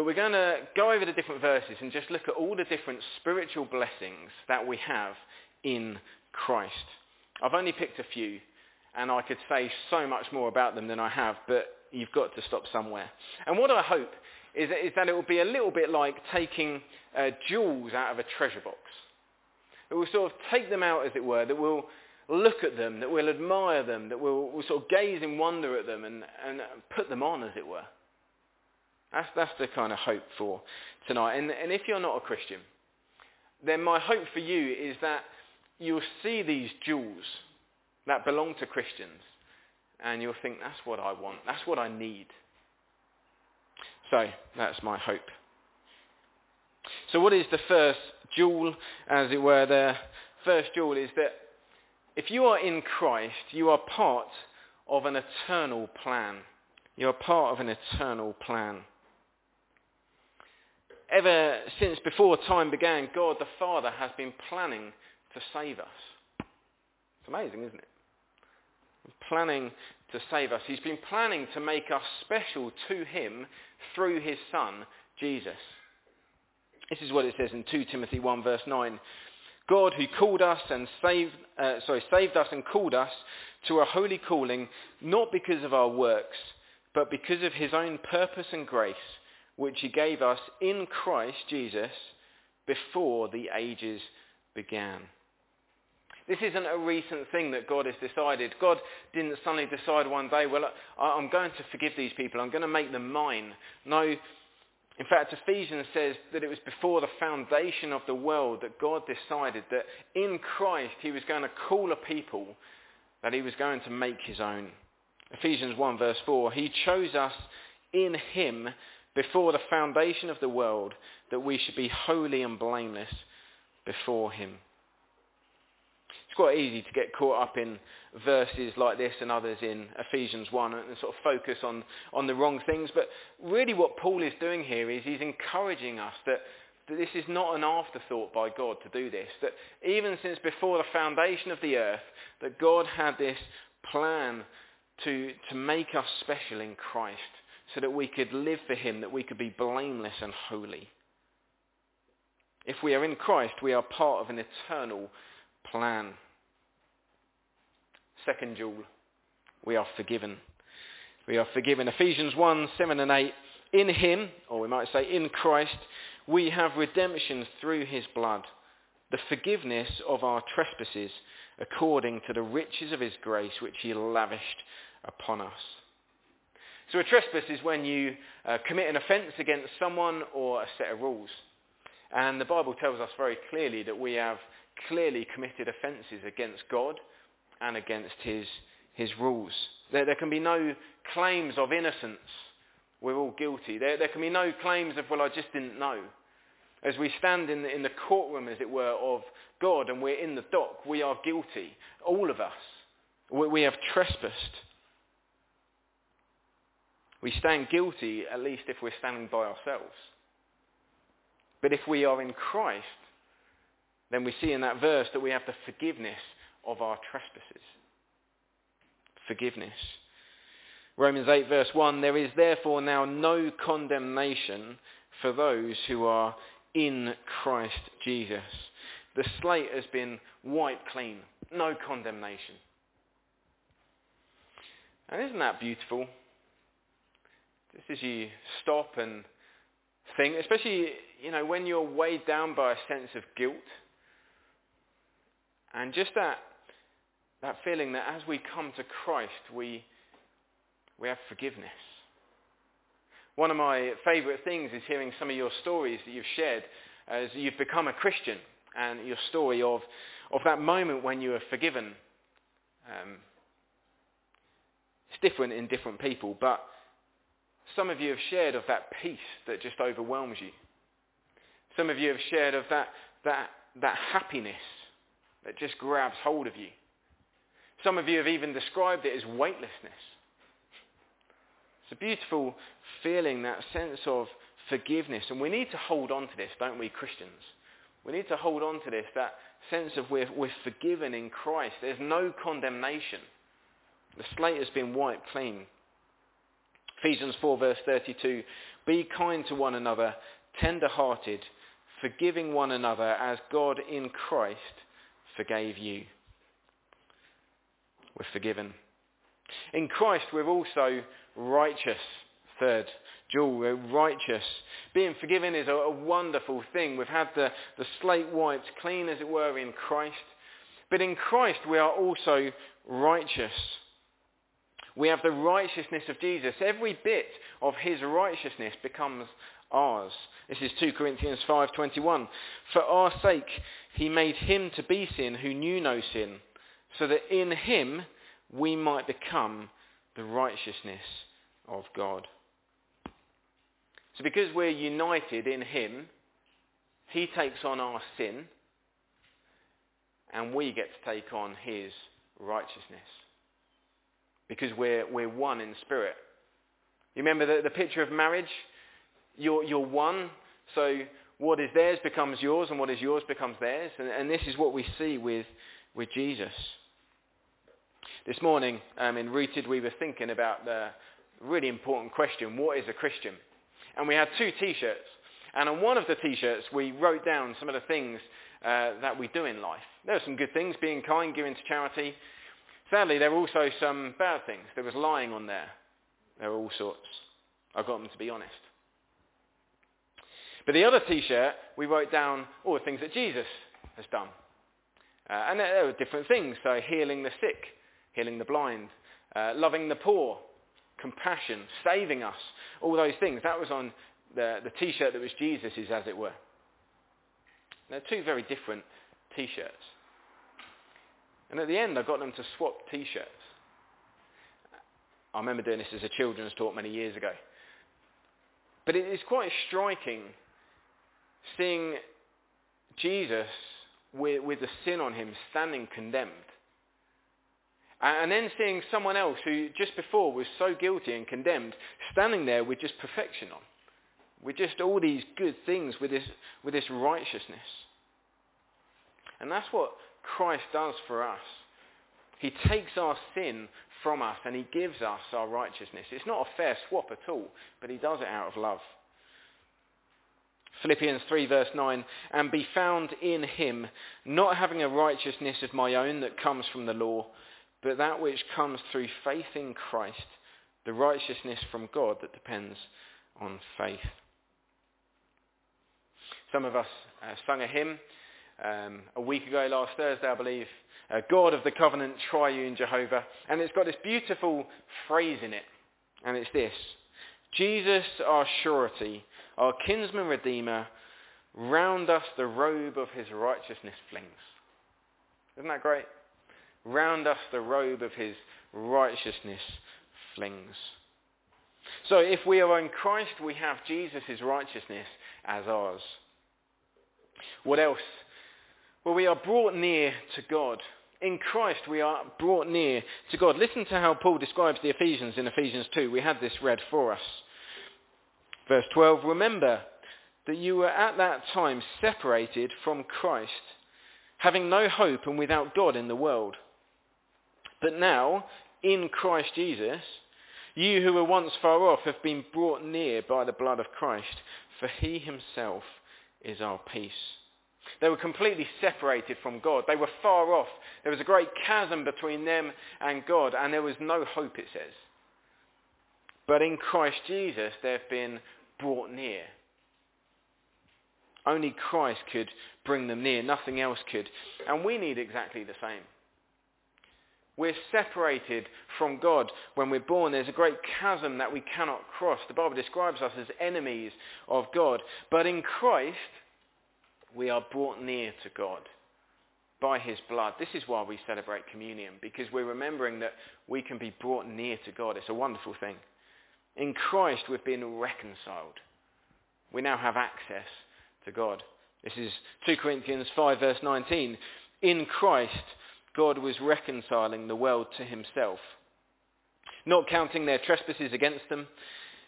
[0.00, 2.64] But we're going to go over the different verses and just look at all the
[2.64, 5.12] different spiritual blessings that we have
[5.62, 5.98] in
[6.32, 6.72] Christ.
[7.42, 8.38] I've only picked a few,
[8.96, 12.34] and I could say so much more about them than I have, but you've got
[12.34, 13.10] to stop somewhere.
[13.46, 14.10] And what I hope
[14.54, 16.80] is that, is that it will be a little bit like taking
[17.14, 18.78] uh, jewels out of a treasure box.
[19.90, 21.84] It will sort of take them out, as it were, that we'll
[22.30, 25.78] look at them, that we'll admire them, that we'll, we'll sort of gaze in wonder
[25.78, 27.84] at them and, and put them on, as it were.
[29.12, 30.62] That's, that's the kind of hope for
[31.08, 31.36] tonight.
[31.36, 32.60] And, and if you're not a Christian,
[33.64, 35.22] then my hope for you is that
[35.78, 37.24] you'll see these jewels
[38.06, 39.20] that belong to Christians
[40.02, 41.38] and you'll think, that's what I want.
[41.46, 42.26] That's what I need.
[44.10, 45.20] So that's my hope.
[47.12, 47.98] So what is the first
[48.34, 48.74] jewel,
[49.08, 49.66] as it were?
[49.66, 49.94] The
[50.44, 51.32] first jewel is that
[52.16, 54.28] if you are in Christ, you are part
[54.88, 56.38] of an eternal plan.
[56.96, 58.80] You are part of an eternal plan.
[61.10, 64.92] Ever since before time began, God the Father has been planning
[65.34, 65.86] to save us.
[66.38, 67.88] It's amazing, isn't it?
[69.28, 69.70] Planning
[70.12, 70.60] to save us.
[70.66, 73.46] He's been planning to make us special to him
[73.94, 74.86] through his Son,
[75.18, 75.56] Jesus.
[76.90, 78.98] This is what it says in 2 Timothy 1 verse 9.
[79.68, 83.10] God who called us and saved, uh, sorry, saved us and called us
[83.68, 84.68] to a holy calling,
[85.00, 86.36] not because of our works,
[86.94, 88.94] but because of his own purpose and grace,
[89.60, 91.90] which he gave us in Christ Jesus
[92.66, 94.00] before the ages
[94.54, 95.02] began.
[96.26, 98.54] This isn't a recent thing that God has decided.
[98.58, 98.78] God
[99.12, 100.64] didn't suddenly decide one day, well,
[100.98, 102.40] I'm going to forgive these people.
[102.40, 103.52] I'm going to make them mine.
[103.84, 108.80] No, in fact, Ephesians says that it was before the foundation of the world that
[108.80, 112.46] God decided that in Christ he was going to call a people
[113.22, 114.68] that he was going to make his own.
[115.32, 117.34] Ephesians 1 verse 4, he chose us
[117.92, 118.70] in him
[119.20, 120.94] before the foundation of the world
[121.30, 123.12] that we should be holy and blameless
[123.84, 124.54] before him.
[126.08, 127.78] It's quite easy to get caught up in
[128.24, 132.34] verses like this and others in Ephesians 1 and sort of focus on, on the
[132.34, 132.88] wrong things.
[132.94, 133.08] But
[133.42, 136.38] really what Paul is doing here is he's encouraging us that,
[136.88, 139.28] that this is not an afterthought by God to do this.
[139.42, 139.52] That
[139.86, 142.00] even since before the foundation of the earth,
[142.40, 143.38] that God had this
[143.90, 144.44] plan
[145.04, 147.18] to, to make us special in Christ
[147.74, 150.88] so that we could live for him, that we could be blameless and holy.
[152.66, 155.08] If we are in Christ, we are part of an eternal
[155.70, 156.12] plan.
[158.26, 158.84] Second jewel,
[159.64, 160.36] we are forgiven.
[161.26, 161.88] We are forgiven.
[161.88, 163.32] Ephesians 1, 7 and 8.
[163.72, 165.76] In him, or we might say in Christ,
[166.26, 168.42] we have redemption through his blood,
[169.10, 171.10] the forgiveness of our trespasses
[171.60, 174.62] according to the riches of his grace which he lavished
[175.04, 175.52] upon us.
[176.92, 180.92] So a trespass is when you uh, commit an offence against someone or a set
[180.92, 181.30] of rules.
[182.12, 184.38] And the Bible tells us very clearly that we have
[184.88, 186.98] clearly committed offences against God
[187.60, 188.44] and against his,
[188.94, 189.52] his rules.
[189.92, 190.74] There, there can be no
[191.14, 192.18] claims of innocence.
[193.00, 193.78] We're all guilty.
[193.78, 196.00] There, there can be no claims of, well, I just didn't know.
[196.82, 199.22] As we stand in the, in the courtroom, as it were, of
[199.60, 201.76] God and we're in the dock, we are guilty.
[202.04, 202.52] All of us.
[203.30, 204.34] We, we have trespassed.
[207.22, 209.94] We stand guilty, at least if we're standing by ourselves.
[211.62, 212.84] But if we are in Christ,
[214.10, 216.18] then we see in that verse that we have the forgiveness
[216.66, 217.62] of our trespasses.
[219.28, 219.72] Forgiveness.
[220.96, 224.78] Romans 8 verse 1, there is therefore now no condemnation
[225.22, 226.34] for those who are
[226.74, 228.42] in Christ Jesus.
[229.16, 231.18] The slate has been wiped clean.
[231.52, 232.54] No condemnation.
[235.08, 236.06] And isn't that beautiful?
[237.76, 238.28] Just as you
[238.62, 239.24] stop and
[240.16, 240.88] think, especially,
[241.22, 243.54] you know, when you're weighed down by a sense of guilt,
[245.72, 246.38] and just that,
[247.42, 249.84] that feeling that as we come to Christ, we,
[250.98, 251.68] we have forgiveness.
[253.36, 256.64] One of my favourite things is hearing some of your stories that you've shared
[257.08, 258.38] as you've become a Christian
[258.76, 259.80] and your story of,
[260.32, 261.92] of that moment when you were forgiven.
[262.86, 263.16] Um,
[265.08, 266.60] it's different in different people, but
[267.76, 270.50] some of you have shared of that peace that just overwhelms you.
[271.76, 272.88] Some of you have shared of that,
[273.24, 273.50] that,
[273.80, 274.54] that happiness
[275.44, 276.68] that just grabs hold of you.
[277.84, 279.70] Some of you have even described it as weightlessness.
[281.84, 282.54] It's a beautiful
[283.02, 284.26] feeling, that sense of
[284.68, 285.24] forgiveness.
[285.30, 287.30] And we need to hold on to this, don't we, Christians?
[288.04, 289.34] We need to hold on to this, that
[289.70, 291.74] sense of we're, we're forgiven in Christ.
[291.80, 293.20] There's no condemnation.
[294.16, 295.62] The slate has been wiped clean.
[297.02, 298.42] Ephesians 4 verse 32,
[298.86, 300.14] be kind to one another,
[300.60, 301.40] tender-hearted,
[302.00, 304.58] forgiving one another as God in Christ
[305.36, 306.02] forgave you.
[308.18, 308.74] We're forgiven.
[309.72, 311.02] In Christ we're also
[311.36, 311.98] righteous.
[312.58, 312.86] Third,
[313.30, 314.44] Jewel, we're righteous.
[314.92, 316.96] Being forgiven is a, a wonderful thing.
[316.96, 320.14] We've had the, the slate wiped clean, as it were, in Christ.
[320.90, 322.50] But in Christ we are also
[322.86, 323.52] righteous.
[324.96, 326.54] We have the righteousness of Jesus.
[326.60, 327.26] Every bit
[327.62, 329.26] of his righteousness becomes
[329.70, 330.12] ours.
[330.48, 332.28] This is 2 Corinthians 5:21.
[332.72, 333.48] For our sake
[333.94, 336.40] he made him to be sin who knew no sin,
[336.98, 338.04] so that in him
[338.52, 339.70] we might become
[340.16, 341.04] the righteousness
[341.68, 342.26] of God.
[344.16, 346.08] So because we're united in him,
[347.06, 348.48] he takes on our sin
[350.32, 351.92] and we get to take on his
[352.38, 353.00] righteousness.
[354.50, 356.16] Because we're, we're one in spirit.
[357.14, 358.50] You remember the, the picture of marriage?
[359.38, 360.28] You're, you're one,
[360.74, 360.98] so
[361.38, 363.92] what is theirs becomes yours and what is yours becomes theirs.
[363.98, 365.46] And, and this is what we see with,
[365.94, 366.52] with Jesus.
[368.26, 370.88] This morning um, in Rooted we were thinking about the
[371.40, 373.34] really important question, what is a Christian?
[373.96, 374.98] And we had two t-shirts.
[375.54, 378.20] And on one of the t-shirts we wrote down some of the things
[378.64, 379.80] uh, that we do in life.
[380.04, 382.14] There are some good things, being kind, giving to charity.
[382.90, 384.64] Sadly, there were also some bad things.
[384.74, 385.68] There was lying on there.
[386.40, 386.98] There were all sorts.
[387.74, 388.50] I got them to be honest.
[390.66, 393.46] But the other t-shirt, we wrote down all the things that Jesus
[393.96, 394.28] has done.
[395.28, 396.56] Uh, and there were different things.
[396.62, 397.64] So healing the sick,
[398.12, 398.88] healing the blind,
[399.36, 400.38] uh, loving the poor,
[401.00, 402.34] compassion, saving us,
[402.82, 403.40] all those things.
[403.44, 403.92] That was on
[404.34, 406.32] the, the t-shirt that was Jesus's, as it were.
[407.88, 408.82] They're two very different
[409.36, 409.74] t-shirts.
[411.50, 413.28] And at the end, I got them to swap t-shirts.
[415.34, 417.30] I remember doing this as a children's talk many years ago.
[418.86, 420.22] But it is quite striking
[421.56, 421.94] seeing
[422.96, 423.46] Jesus
[424.12, 426.32] with, with the sin on him standing condemned.
[428.02, 431.74] And then seeing someone else who just before was so guilty and condemned,
[432.12, 433.60] standing there with just perfection on.
[434.42, 436.24] With just all these good things, with this,
[436.64, 437.60] with this righteousness.
[439.38, 439.92] And that's what
[440.22, 441.40] Christ does for us.
[442.38, 443.68] He takes our sin
[444.02, 446.06] from us and he gives us our righteousness.
[446.10, 447.48] It's not a fair swap at all,
[447.80, 448.80] but he does it out of love.
[450.82, 453.86] Philippians 3 verse 9, and be found in him,
[454.24, 457.26] not having a righteousness of my own that comes from the law,
[457.82, 460.16] but that which comes through faith in Christ,
[460.86, 462.78] the righteousness from God that depends
[463.38, 463.98] on faith.
[466.52, 466.86] Some of us
[467.22, 467.98] uh, sung a hymn
[468.64, 470.66] um, a week ago, last Thursday, I believe,
[471.10, 474.66] uh, God of the covenant, triune Jehovah, and it's got this beautiful
[475.08, 475.64] phrase in it,
[476.24, 476.72] and it's this,
[477.56, 479.24] Jesus our surety,
[479.58, 480.86] our kinsman redeemer,
[481.54, 484.26] round us the robe of his righteousness flings.
[485.56, 486.04] Isn't that great?
[486.84, 488.34] round us the robe of his
[488.72, 489.60] righteousness
[490.34, 490.74] flings.
[492.08, 495.06] So if we are in Christ, we have Jesus' righteousness
[495.44, 496.00] as ours.
[497.64, 497.98] What else?
[499.04, 500.80] Well, we are brought near to God
[501.22, 503.56] In Christ we are brought near to God.
[503.56, 506.10] Listen to how Paul describes the Ephesians in Ephesians 2.
[506.10, 507.20] We had this read for us.
[508.68, 509.80] Verse 12, remember
[510.46, 513.50] that you were at that time separated from Christ,
[514.38, 516.56] having no hope and without God in the world.
[517.82, 518.46] But now,
[518.82, 520.00] in Christ Jesus,
[520.74, 524.36] you who were once far off have been brought near by the blood of Christ,
[524.78, 525.82] for he himself
[526.42, 527.12] is our peace.
[528.00, 529.84] They were completely separated from God.
[529.86, 530.68] They were far off.
[531.02, 534.66] There was a great chasm between them and God, and there was no hope, it
[534.72, 534.92] says.
[536.46, 538.40] But in Christ Jesus, they've been
[538.78, 539.42] brought near.
[541.46, 542.48] Only Christ could
[542.84, 543.42] bring them near.
[543.42, 544.28] Nothing else could.
[544.68, 546.02] And we need exactly the same.
[547.56, 548.66] We're separated
[548.98, 550.32] from God when we're born.
[550.32, 552.38] There's a great chasm that we cannot cross.
[552.48, 554.12] The Bible describes us as enemies
[554.48, 555.02] of God.
[555.30, 556.16] But in Christ,
[557.34, 558.80] we are brought near to God
[559.80, 560.54] by his blood.
[560.58, 563.32] This is why we celebrate communion, because we're remembering that
[563.66, 565.16] we can be brought near to God.
[565.16, 565.96] It's a wonderful thing.
[566.76, 568.78] In Christ, we've been reconciled.
[569.72, 570.66] We now have access
[571.24, 571.62] to God.
[572.04, 572.32] This is
[572.66, 574.36] 2 Corinthians 5 verse 19.
[574.82, 575.52] In Christ,
[576.16, 578.58] God was reconciling the world to himself,
[579.86, 581.66] not counting their trespasses against them,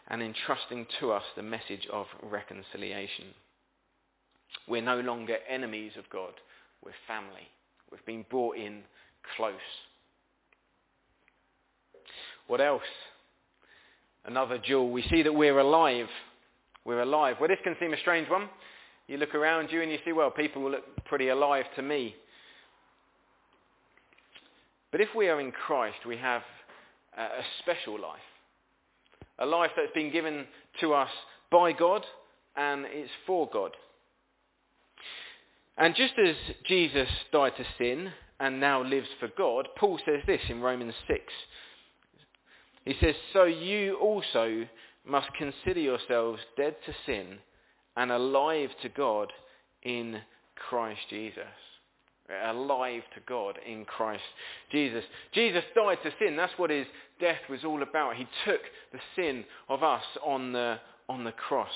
[0.09, 3.26] and entrusting to us the message of reconciliation.
[4.68, 6.32] We're no longer enemies of God.
[6.84, 7.48] We're family.
[7.90, 8.82] We've been brought in
[9.36, 9.55] close.
[12.46, 12.82] What else?
[14.24, 14.90] Another jewel.
[14.90, 16.09] We see that we're alive.
[16.84, 17.36] We're alive.
[17.40, 18.48] Well, this can seem a strange one.
[19.09, 22.14] You look around you and you see, well, people look pretty alive to me.
[24.90, 26.42] But if we are in Christ, we have
[27.16, 28.20] a special life.
[29.38, 30.44] A life that's been given
[30.80, 31.11] to us
[31.50, 32.05] by God
[32.57, 33.72] and it's for God.
[35.79, 40.41] And just as Jesus died to sin and now lives for God, Paul says this
[40.49, 41.20] in Romans 6.
[42.85, 44.66] He says, So you also
[45.07, 47.39] must consider yourselves dead to sin
[47.97, 49.33] and alive to God
[49.83, 50.20] in
[50.57, 51.43] Christ Jesus.
[52.45, 54.23] Alive to God in Christ
[54.70, 55.05] Jesus.
[55.33, 56.37] Jesus died to sin.
[56.37, 56.87] That's what his
[57.20, 58.16] death was all about.
[58.16, 58.61] He took
[58.93, 61.68] the sin of us on the, on the cross.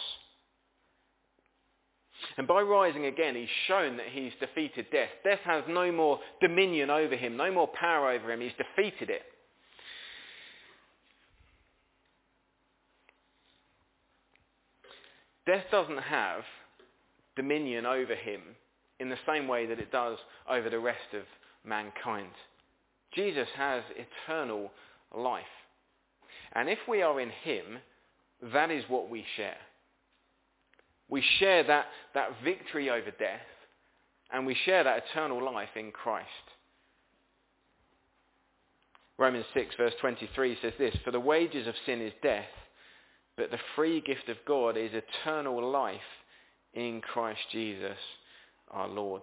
[2.39, 5.11] And by rising again, he's shown that he's defeated death.
[5.25, 8.41] Death has no more dominion over him, no more power over him.
[8.41, 9.23] He's defeated it.
[15.47, 16.43] Death doesn't have
[17.37, 18.41] dominion over him
[18.99, 20.19] in the same way that it does
[20.51, 21.23] over the rest of
[21.65, 22.33] mankind.
[23.15, 24.73] Jesus has eternal
[25.15, 25.45] life.
[26.55, 27.65] And if we are in him,
[28.53, 29.57] that is what we share.
[31.09, 33.41] We share that, that victory over death,
[34.33, 36.27] and we share that eternal life in Christ.
[39.19, 42.45] Romans 6 verse 23 says this, For the wages of sin is death,
[43.37, 46.01] but the free gift of God is eternal life
[46.75, 47.97] in Christ Jesus
[48.71, 49.23] our Lord.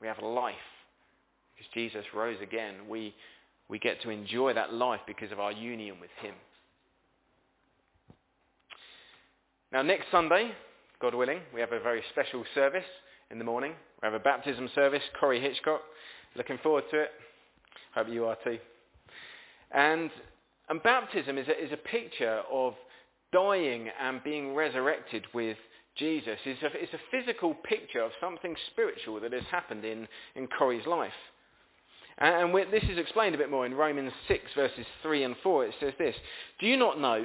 [0.00, 0.54] We have life
[1.52, 2.88] because Jesus rose again.
[2.88, 3.14] We,
[3.68, 6.34] we get to enjoy that life because of our union with him.
[9.72, 10.50] Now next Sunday,
[11.00, 12.84] God willing, we have a very special service
[13.30, 13.72] in the morning.
[14.02, 15.82] We have a baptism service, Corrie Hitchcock.
[16.34, 17.10] Looking forward to it.
[17.94, 18.58] Hope you are too.
[19.70, 20.10] And,
[20.68, 22.74] and baptism is a, is a picture of
[23.32, 25.56] dying and being resurrected with
[25.96, 26.38] Jesus.
[26.44, 30.86] It's a, it's a physical picture of something spiritual that has happened in, in Corrie's
[30.86, 31.12] life.
[32.20, 35.66] And, this is explained a bit more in Romans 6 verses 3 and 4.
[35.66, 36.14] It says this,
[36.58, 37.24] Do you not know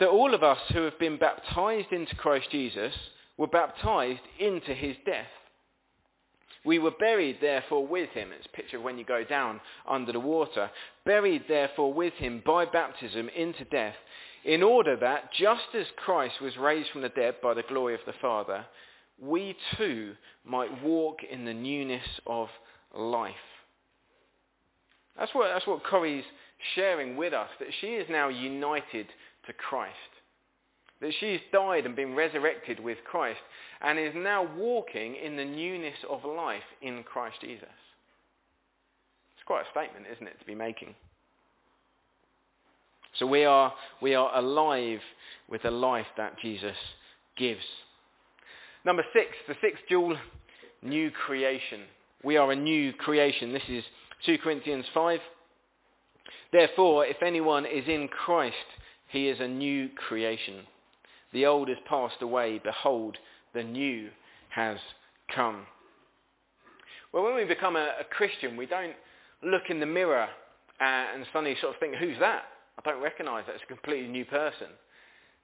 [0.00, 2.92] that all of us who have been baptized into Christ Jesus
[3.36, 5.26] were baptized into his death.
[6.64, 8.30] We were buried therefore with him.
[8.32, 10.70] It's a picture of when you go down under the water.
[11.06, 13.94] Buried therefore with him by baptism into death,
[14.44, 18.00] in order that just as Christ was raised from the dead by the glory of
[18.06, 18.66] the Father,
[19.20, 20.14] we too
[20.44, 22.48] might walk in the newness of
[22.94, 23.34] life.
[25.18, 26.24] That's what, that's what Corrie's
[26.74, 29.06] sharing with us, that she is now united
[29.46, 29.94] to Christ.
[31.00, 33.40] That she's died and been resurrected with Christ
[33.80, 37.68] and is now walking in the newness of life in Christ Jesus.
[39.36, 40.94] It's quite a statement, isn't it, to be making?
[43.18, 45.00] So we are, we are alive
[45.48, 46.76] with the life that Jesus
[47.36, 47.62] gives.
[48.84, 50.16] Number six, the sixth jewel,
[50.82, 51.82] new creation.
[52.24, 53.52] We are a new creation.
[53.52, 53.84] This is
[54.26, 55.20] 2 Corinthians 5.
[56.52, 58.56] Therefore, if anyone is in Christ,
[59.08, 60.60] he is a new creation.
[61.32, 62.60] The old has passed away.
[62.62, 63.16] Behold,
[63.54, 64.10] the new
[64.50, 64.78] has
[65.34, 65.66] come.
[67.12, 68.94] Well, when we become a, a Christian, we don't
[69.42, 70.28] look in the mirror
[70.80, 72.44] and suddenly sort of think, who's that?
[72.78, 73.54] I don't recognize that.
[73.54, 74.68] It's a completely new person.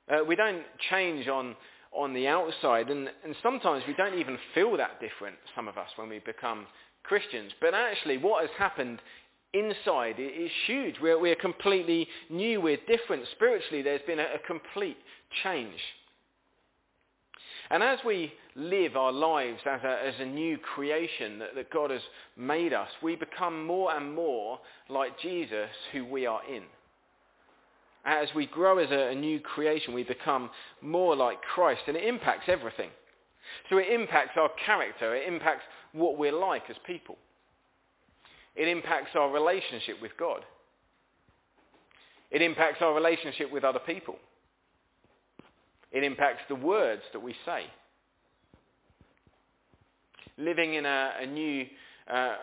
[0.08, 1.56] Uh, we don't change on,
[1.92, 5.88] on the outside, and, and sometimes we don't even feel that different, some of us,
[5.96, 6.66] when we become
[7.04, 7.52] Christians.
[7.60, 8.98] But actually, what has happened
[9.52, 10.96] inside is huge.
[11.00, 12.60] We're, we're completely new.
[12.60, 13.24] We're different.
[13.32, 14.96] Spiritually, there's been a, a complete
[15.42, 15.78] change.
[17.70, 21.90] And as we live our lives as a, as a new creation that, that God
[21.90, 22.02] has
[22.36, 26.62] made us, we become more and more like Jesus who we are in.
[28.04, 30.50] As we grow as a, a new creation, we become
[30.82, 32.90] more like Christ, and it impacts everything.
[33.70, 37.16] So it impacts our character, it impacts what we're like as people.
[38.56, 40.44] It impacts our relationship with God.
[42.30, 44.16] It impacts our relationship with other people.
[45.92, 47.64] It impacts the words that we say.
[50.36, 51.66] Living in a, a new,
[52.10, 52.34] uh, uh,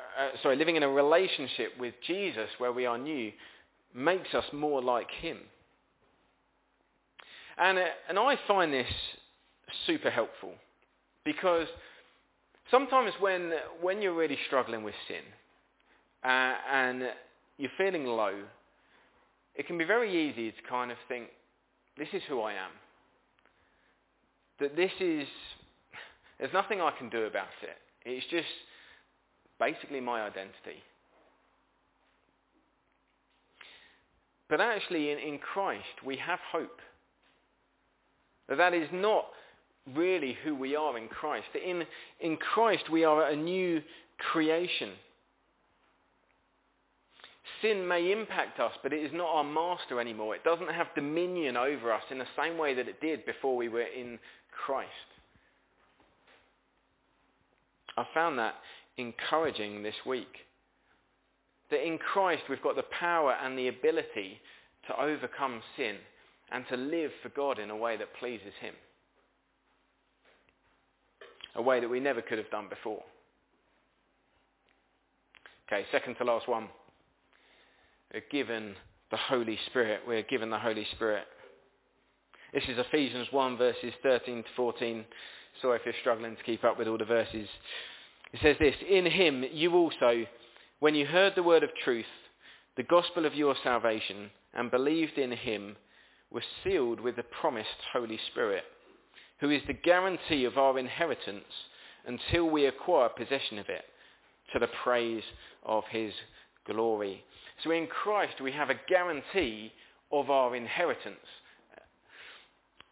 [0.41, 3.31] sorry, living in a relationship with Jesus where we are new
[3.93, 5.37] makes us more like him.
[7.57, 8.87] And, uh, and I find this
[9.85, 10.53] super helpful
[11.25, 11.67] because
[12.69, 13.51] sometimes when,
[13.81, 15.23] when you're really struggling with sin
[16.23, 17.03] uh, and
[17.57, 18.33] you're feeling low,
[19.55, 21.27] it can be very easy to kind of think,
[21.97, 22.71] this is who I am.
[24.59, 25.27] That this is,
[26.39, 27.77] there's nothing I can do about it.
[28.05, 28.47] It's just
[29.59, 30.81] basically my identity.
[34.49, 36.79] But actually in, in Christ we have hope.
[38.49, 39.25] That that is not
[39.95, 41.47] really who we are in Christ.
[41.55, 41.83] In,
[42.19, 43.81] in Christ we are a new
[44.31, 44.91] creation.
[47.61, 50.35] Sin may impact us, but it is not our master anymore.
[50.35, 53.69] It doesn't have dominion over us in the same way that it did before we
[53.69, 54.17] were in
[54.65, 54.89] Christ.
[57.97, 58.55] I found that
[58.97, 60.45] encouraging this week.
[61.69, 64.39] That in Christ we've got the power and the ability
[64.87, 65.97] to overcome sin
[66.51, 68.73] and to live for God in a way that pleases him.
[71.55, 73.03] A way that we never could have done before.
[75.67, 76.67] Okay, second to last one.
[78.13, 78.75] We're given
[79.09, 80.01] the Holy Spirit.
[80.07, 81.25] We're given the Holy Spirit.
[82.53, 85.05] This is Ephesians 1 verses 13 to 14.
[85.61, 87.47] Sorry if you're struggling to keep up with all the verses.
[88.33, 90.25] It says this, In him you also,
[90.79, 92.05] when you heard the word of truth,
[92.77, 95.75] the gospel of your salvation, and believed in him,
[96.31, 98.63] were sealed with the promised Holy Spirit,
[99.41, 101.43] who is the guarantee of our inheritance
[102.05, 103.83] until we acquire possession of it,
[104.53, 105.23] to the praise
[105.63, 106.13] of his
[106.65, 107.23] glory.
[107.63, 109.71] So in Christ we have a guarantee
[110.11, 111.17] of our inheritance.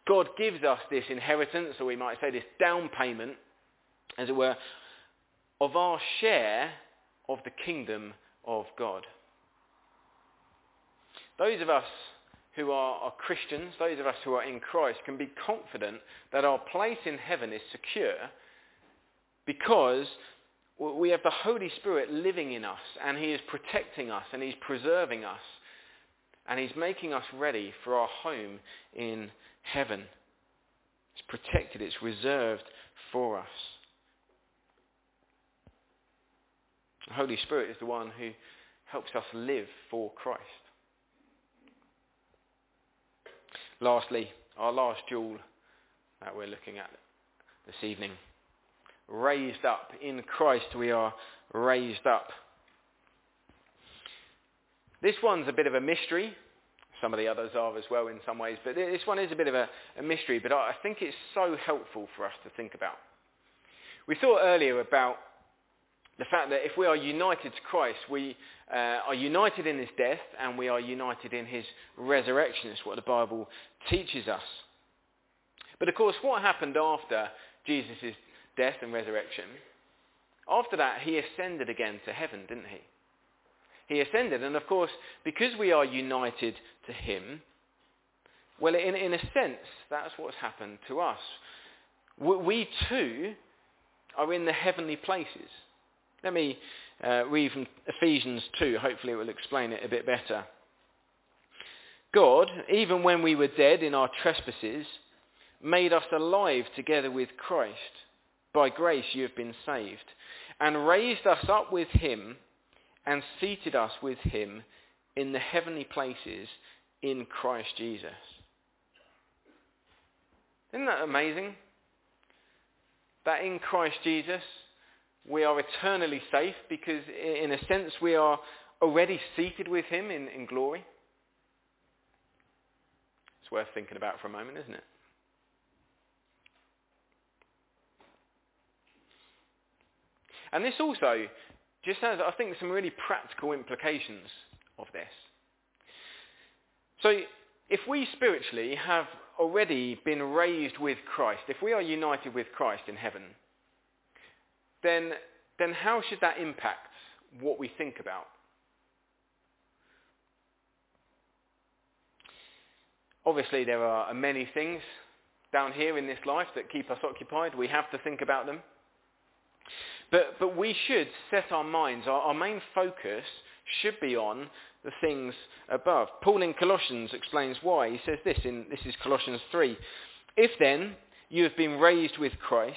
[0.08, 3.32] God gives us this inheritance, or we might say this down payment,
[4.18, 4.56] as it were,
[5.60, 6.70] of our share
[7.28, 8.12] of the kingdom
[8.44, 9.06] of God.
[11.38, 11.84] Those of us
[12.56, 15.98] who are, are, Christians, those of us who are in Christ, can be confident
[16.32, 18.16] that our place in heaven is secure
[19.46, 20.06] because
[20.78, 24.54] we have the Holy Spirit living in us and he is protecting us and he's
[24.60, 25.40] preserving us
[26.48, 28.58] and he's making us ready for our home
[28.94, 29.30] in
[29.62, 30.02] heaven.
[31.14, 32.64] It's protected, it's reserved
[33.12, 33.46] for us.
[37.08, 38.30] The Holy Spirit is the one who
[38.86, 40.40] helps us live for Christ.
[43.80, 44.28] Lastly,
[44.58, 45.38] our last jewel
[46.22, 46.90] that we're looking at
[47.66, 48.10] this evening.
[49.08, 49.92] Raised up.
[50.02, 51.14] In Christ we are
[51.54, 52.28] raised up.
[55.02, 56.34] This one's a bit of a mystery.
[57.00, 59.36] Some of the others are as well in some ways, but this one is a
[59.36, 59.66] bit of a,
[59.98, 62.96] a mystery, but I think it's so helpful for us to think about.
[64.06, 65.16] We thought earlier about
[66.20, 68.36] the fact that if we are united to Christ, we
[68.70, 71.64] uh, are united in his death and we are united in his
[71.96, 72.68] resurrection.
[72.70, 73.48] It's what the Bible
[73.88, 74.42] teaches us.
[75.78, 77.26] But of course, what happened after
[77.66, 78.14] Jesus'
[78.54, 79.46] death and resurrection?
[80.46, 83.94] After that, he ascended again to heaven, didn't he?
[83.94, 84.90] He ascended, and of course,
[85.24, 86.54] because we are united
[86.86, 87.40] to him,
[88.60, 91.18] well, in, in a sense, that's what's happened to us.
[92.18, 93.32] We, we too
[94.18, 95.48] are in the heavenly places.
[96.22, 96.58] Let me
[97.02, 98.76] uh, read from Ephesians 2.
[98.78, 100.44] Hopefully it will explain it a bit better.
[102.12, 104.86] God, even when we were dead in our trespasses,
[105.62, 107.76] made us alive together with Christ.
[108.52, 110.04] By grace you have been saved.
[110.60, 112.36] And raised us up with him
[113.06, 114.62] and seated us with him
[115.16, 116.48] in the heavenly places
[117.02, 118.10] in Christ Jesus.
[120.74, 121.54] Isn't that amazing?
[123.24, 124.42] That in Christ Jesus
[125.28, 128.38] We are eternally safe because in a sense we are
[128.82, 130.84] already seated with him in, in glory.
[133.42, 134.84] It's worth thinking about for a moment, isn't it?
[140.52, 141.26] And this also
[141.84, 144.26] just has, I think, some really practical implications
[144.78, 145.08] of this.
[147.02, 147.20] So
[147.68, 149.06] if we spiritually have
[149.38, 153.22] already been raised with Christ, if we are united with Christ in heaven,
[154.82, 155.12] then,
[155.58, 156.88] then how should that impact
[157.40, 158.26] what we think about?
[163.26, 164.80] Obviously, there are many things
[165.52, 167.54] down here in this life that keep us occupied.
[167.54, 168.60] We have to think about them.
[170.10, 173.24] But, but we should set our minds, our, our main focus
[173.82, 174.48] should be on
[174.84, 175.34] the things
[175.68, 176.08] above.
[176.22, 177.90] Paul in Colossians explains why.
[177.90, 179.76] He says this in this is Colossians 3.
[180.36, 180.96] If then
[181.28, 182.76] you have been raised with Christ,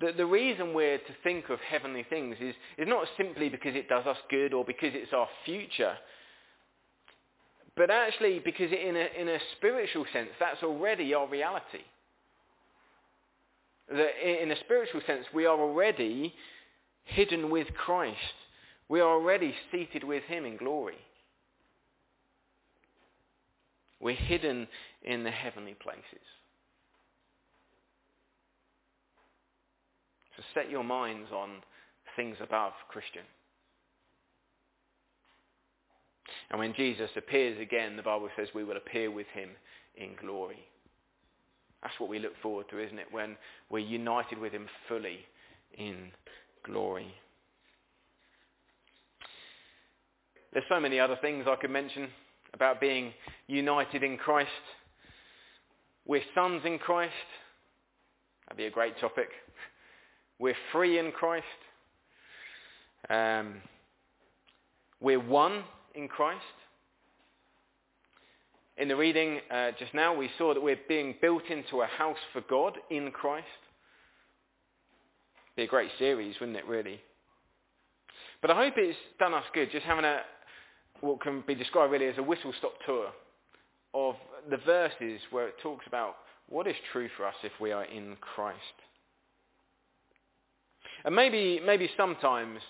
[0.00, 3.88] the, the reason we're to think of heavenly things is, is not simply because it
[3.88, 5.94] does us good or because it's our future,
[7.76, 11.84] but actually because in a, in a spiritual sense, that's already our reality.
[13.88, 16.34] That in a spiritual sense, we are already
[17.04, 18.16] hidden with Christ.
[18.88, 20.98] We are already seated with him in glory.
[24.00, 24.68] We're hidden
[25.02, 26.04] in the heavenly places.
[30.38, 31.50] So set your minds on
[32.14, 33.24] things above, Christian.
[36.50, 39.50] And when Jesus appears again, the Bible says we will appear with him
[39.96, 40.64] in glory.
[41.82, 43.08] That's what we look forward to, isn't it?
[43.10, 43.36] When
[43.68, 45.18] we're united with him fully
[45.76, 46.12] in
[46.64, 47.12] glory.
[50.52, 52.08] There's so many other things I could mention
[52.54, 53.12] about being
[53.48, 54.48] united in Christ.
[56.06, 57.12] We're sons in Christ.
[58.46, 59.28] That'd be a great topic.
[60.38, 61.46] We're free in Christ.
[63.08, 63.56] Um,
[65.00, 65.64] we're one
[65.94, 66.42] in Christ.
[68.76, 72.18] In the reading uh, just now, we saw that we're being built into a house
[72.32, 73.46] for God in Christ.
[75.56, 77.00] Be a great series, wouldn't it, really?
[78.40, 80.20] But I hope it's done us good, just having a,
[81.00, 83.08] what can be described really as a whistle-stop tour
[83.94, 84.14] of
[84.48, 86.14] the verses where it talks about
[86.48, 88.58] what is true for us if we are in Christ.
[91.04, 92.60] And maybe, maybe sometimes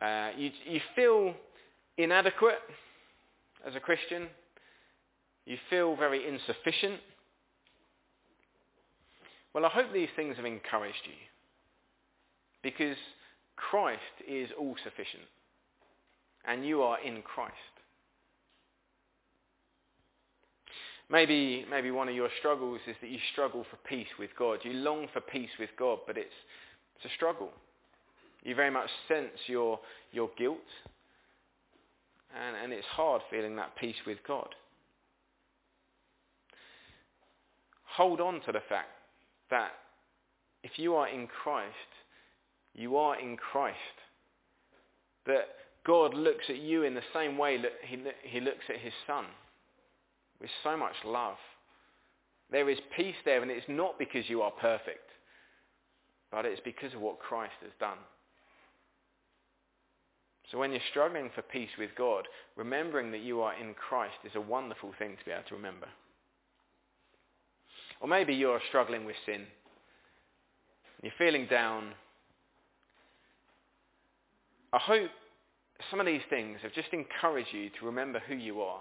[0.00, 1.34] uh, you, you feel
[1.98, 2.58] inadequate
[3.66, 4.28] as a Christian.
[5.46, 7.00] You feel very insufficient.
[9.54, 11.14] Well, I hope these things have encouraged you
[12.62, 12.96] because
[13.56, 15.24] Christ is all sufficient
[16.46, 17.54] and you are in Christ.
[21.10, 24.60] Maybe, maybe one of your struggles is that you struggle for peace with God.
[24.62, 26.30] You long for peace with God, but it's,
[27.00, 27.50] it's a struggle.
[28.42, 29.78] You very much sense your,
[30.12, 30.58] your guilt,
[32.34, 34.48] and, and it's hard feeling that peace with God.
[37.96, 38.88] Hold on to the fact
[39.50, 39.72] that
[40.62, 41.74] if you are in Christ,
[42.74, 43.76] you are in Christ.
[45.26, 45.48] That
[45.86, 49.26] God looks at you in the same way that he, he looks at his son,
[50.40, 51.36] with so much love.
[52.50, 55.09] There is peace there, and it's not because you are perfect,
[56.30, 57.98] but it's because of what Christ has done.
[60.50, 62.26] So when you're struggling for peace with God,
[62.56, 65.86] remembering that you are in Christ is a wonderful thing to be able to remember.
[68.00, 69.42] Or maybe you're struggling with sin.
[71.02, 71.92] You're feeling down.
[74.72, 75.10] I hope
[75.90, 78.80] some of these things have just encouraged you to remember who you are.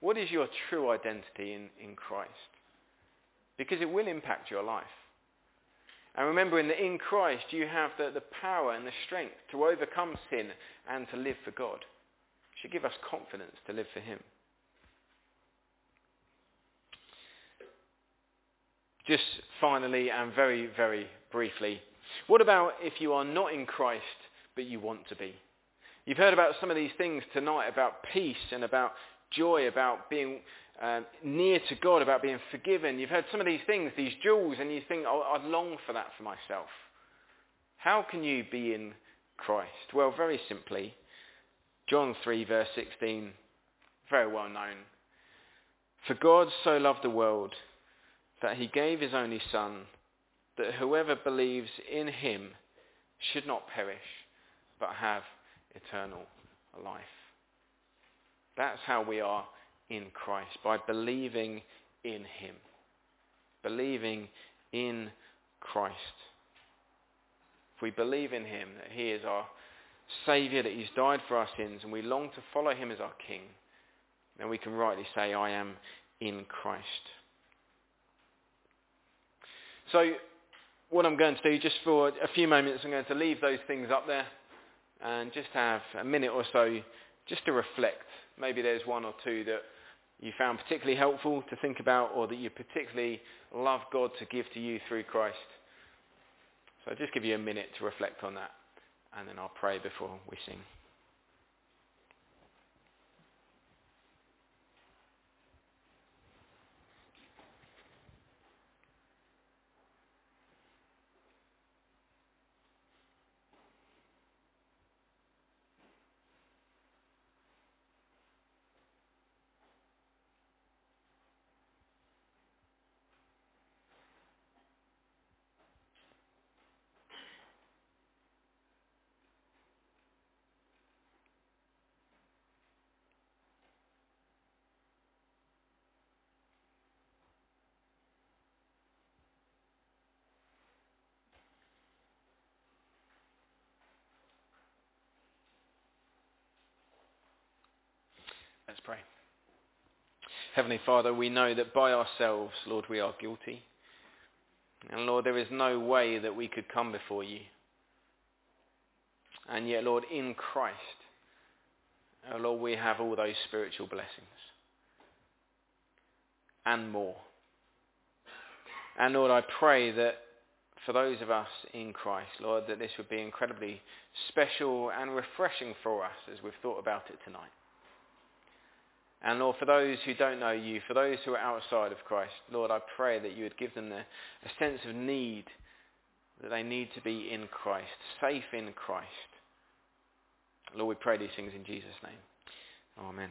[0.00, 2.30] What is your true identity in, in Christ?
[3.56, 4.84] Because it will impact your life.
[6.16, 10.16] And remembering that in Christ you have the, the power and the strength to overcome
[10.30, 10.48] sin
[10.88, 11.78] and to live for God.
[11.78, 14.20] It should give us confidence to live for him.
[19.06, 19.24] Just
[19.60, 21.80] finally and very, very briefly,
[22.26, 24.02] what about if you are not in Christ
[24.54, 25.34] but you want to be?
[26.06, 28.92] You've heard about some of these things tonight about peace and about
[29.30, 30.40] joy, about being
[30.82, 32.98] uh, near to God, about being forgiven.
[32.98, 35.92] You've heard some of these things, these jewels, and you think, oh, I long for
[35.92, 36.68] that for myself.
[37.76, 38.92] How can you be in
[39.36, 39.92] Christ?
[39.94, 40.94] Well, very simply,
[41.88, 43.32] John 3 verse 16
[44.10, 44.76] very well known.
[46.06, 47.54] For God so loved the world
[48.42, 49.82] that he gave his only Son,
[50.58, 52.50] that whoever believes in him
[53.32, 53.96] should not perish,
[54.78, 55.22] but have
[55.74, 56.24] eternal
[56.82, 57.02] life.
[58.56, 59.44] That's how we are
[59.90, 61.60] in Christ, by believing
[62.04, 62.54] in him.
[63.62, 64.28] Believing
[64.72, 65.10] in
[65.60, 65.96] Christ.
[67.76, 69.46] If we believe in him, that he is our
[70.26, 73.12] Saviour, that he's died for our sins, and we long to follow him as our
[73.26, 73.40] King,
[74.38, 75.74] then we can rightly say, I am
[76.20, 76.84] in Christ.
[79.92, 80.12] So,
[80.90, 83.58] what I'm going to do, just for a few moments, I'm going to leave those
[83.66, 84.26] things up there
[85.02, 86.78] and just have a minute or so
[87.26, 88.04] just to reflect.
[88.38, 89.60] Maybe there's one or two that
[90.20, 93.20] you found particularly helpful to think about or that you particularly
[93.54, 95.36] love God to give to you through Christ.
[96.84, 98.50] So I'll just give you a minute to reflect on that
[99.18, 100.58] and then I'll pray before we sing.
[148.74, 148.98] Let's pray.
[150.56, 153.62] Heavenly Father, we know that by ourselves, Lord, we are guilty.
[154.90, 157.38] And Lord, there is no way that we could come before you.
[159.48, 160.74] And yet, Lord, in Christ,
[162.34, 164.08] oh Lord, we have all those spiritual blessings.
[166.66, 167.14] And more.
[168.98, 170.14] And Lord, I pray that
[170.84, 173.80] for those of us in Christ, Lord, that this would be incredibly
[174.30, 177.52] special and refreshing for us as we've thought about it tonight.
[179.26, 182.34] And Lord, for those who don't know you, for those who are outside of Christ,
[182.52, 185.46] Lord, I pray that you would give them the, a sense of need,
[186.42, 187.88] that they need to be in Christ,
[188.20, 189.08] safe in Christ.
[190.76, 192.18] Lord, we pray these things in Jesus' name.
[192.98, 193.30] Amen.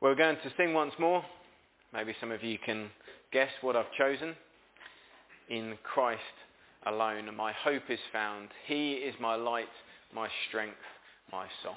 [0.00, 1.24] We're going to sing once more.
[1.92, 2.90] Maybe some of you can
[3.32, 4.34] guess what I've chosen.
[5.48, 6.20] In Christ
[6.86, 8.48] alone, my hope is found.
[8.66, 9.68] He is my light,
[10.12, 10.74] my strength,
[11.30, 11.76] my song.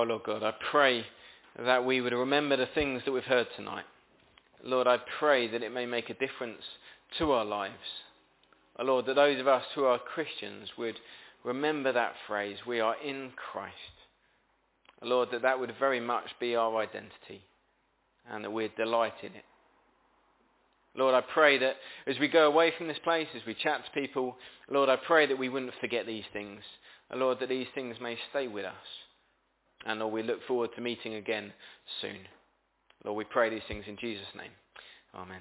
[0.00, 1.04] Oh, Lord God, I pray
[1.62, 3.84] that we would remember the things that we've heard tonight.
[4.64, 6.62] Lord, I pray that it may make a difference
[7.18, 7.74] to our lives.
[8.78, 10.98] Oh, Lord, that those of us who are Christians would
[11.44, 13.74] remember that phrase, we are in Christ.
[15.02, 17.42] Oh, Lord, that that would very much be our identity
[18.32, 19.44] and that we'd delight in it.
[20.96, 21.76] Lord, I pray that
[22.06, 24.38] as we go away from this place, as we chat to people,
[24.70, 26.62] Lord, I pray that we wouldn't forget these things.
[27.10, 28.72] And Lord, that these things may stay with us.
[29.86, 31.52] And Lord, we look forward to meeting again
[32.00, 32.18] soon.
[33.04, 34.52] Lord, we pray these things in Jesus' name.
[35.14, 35.40] Amen.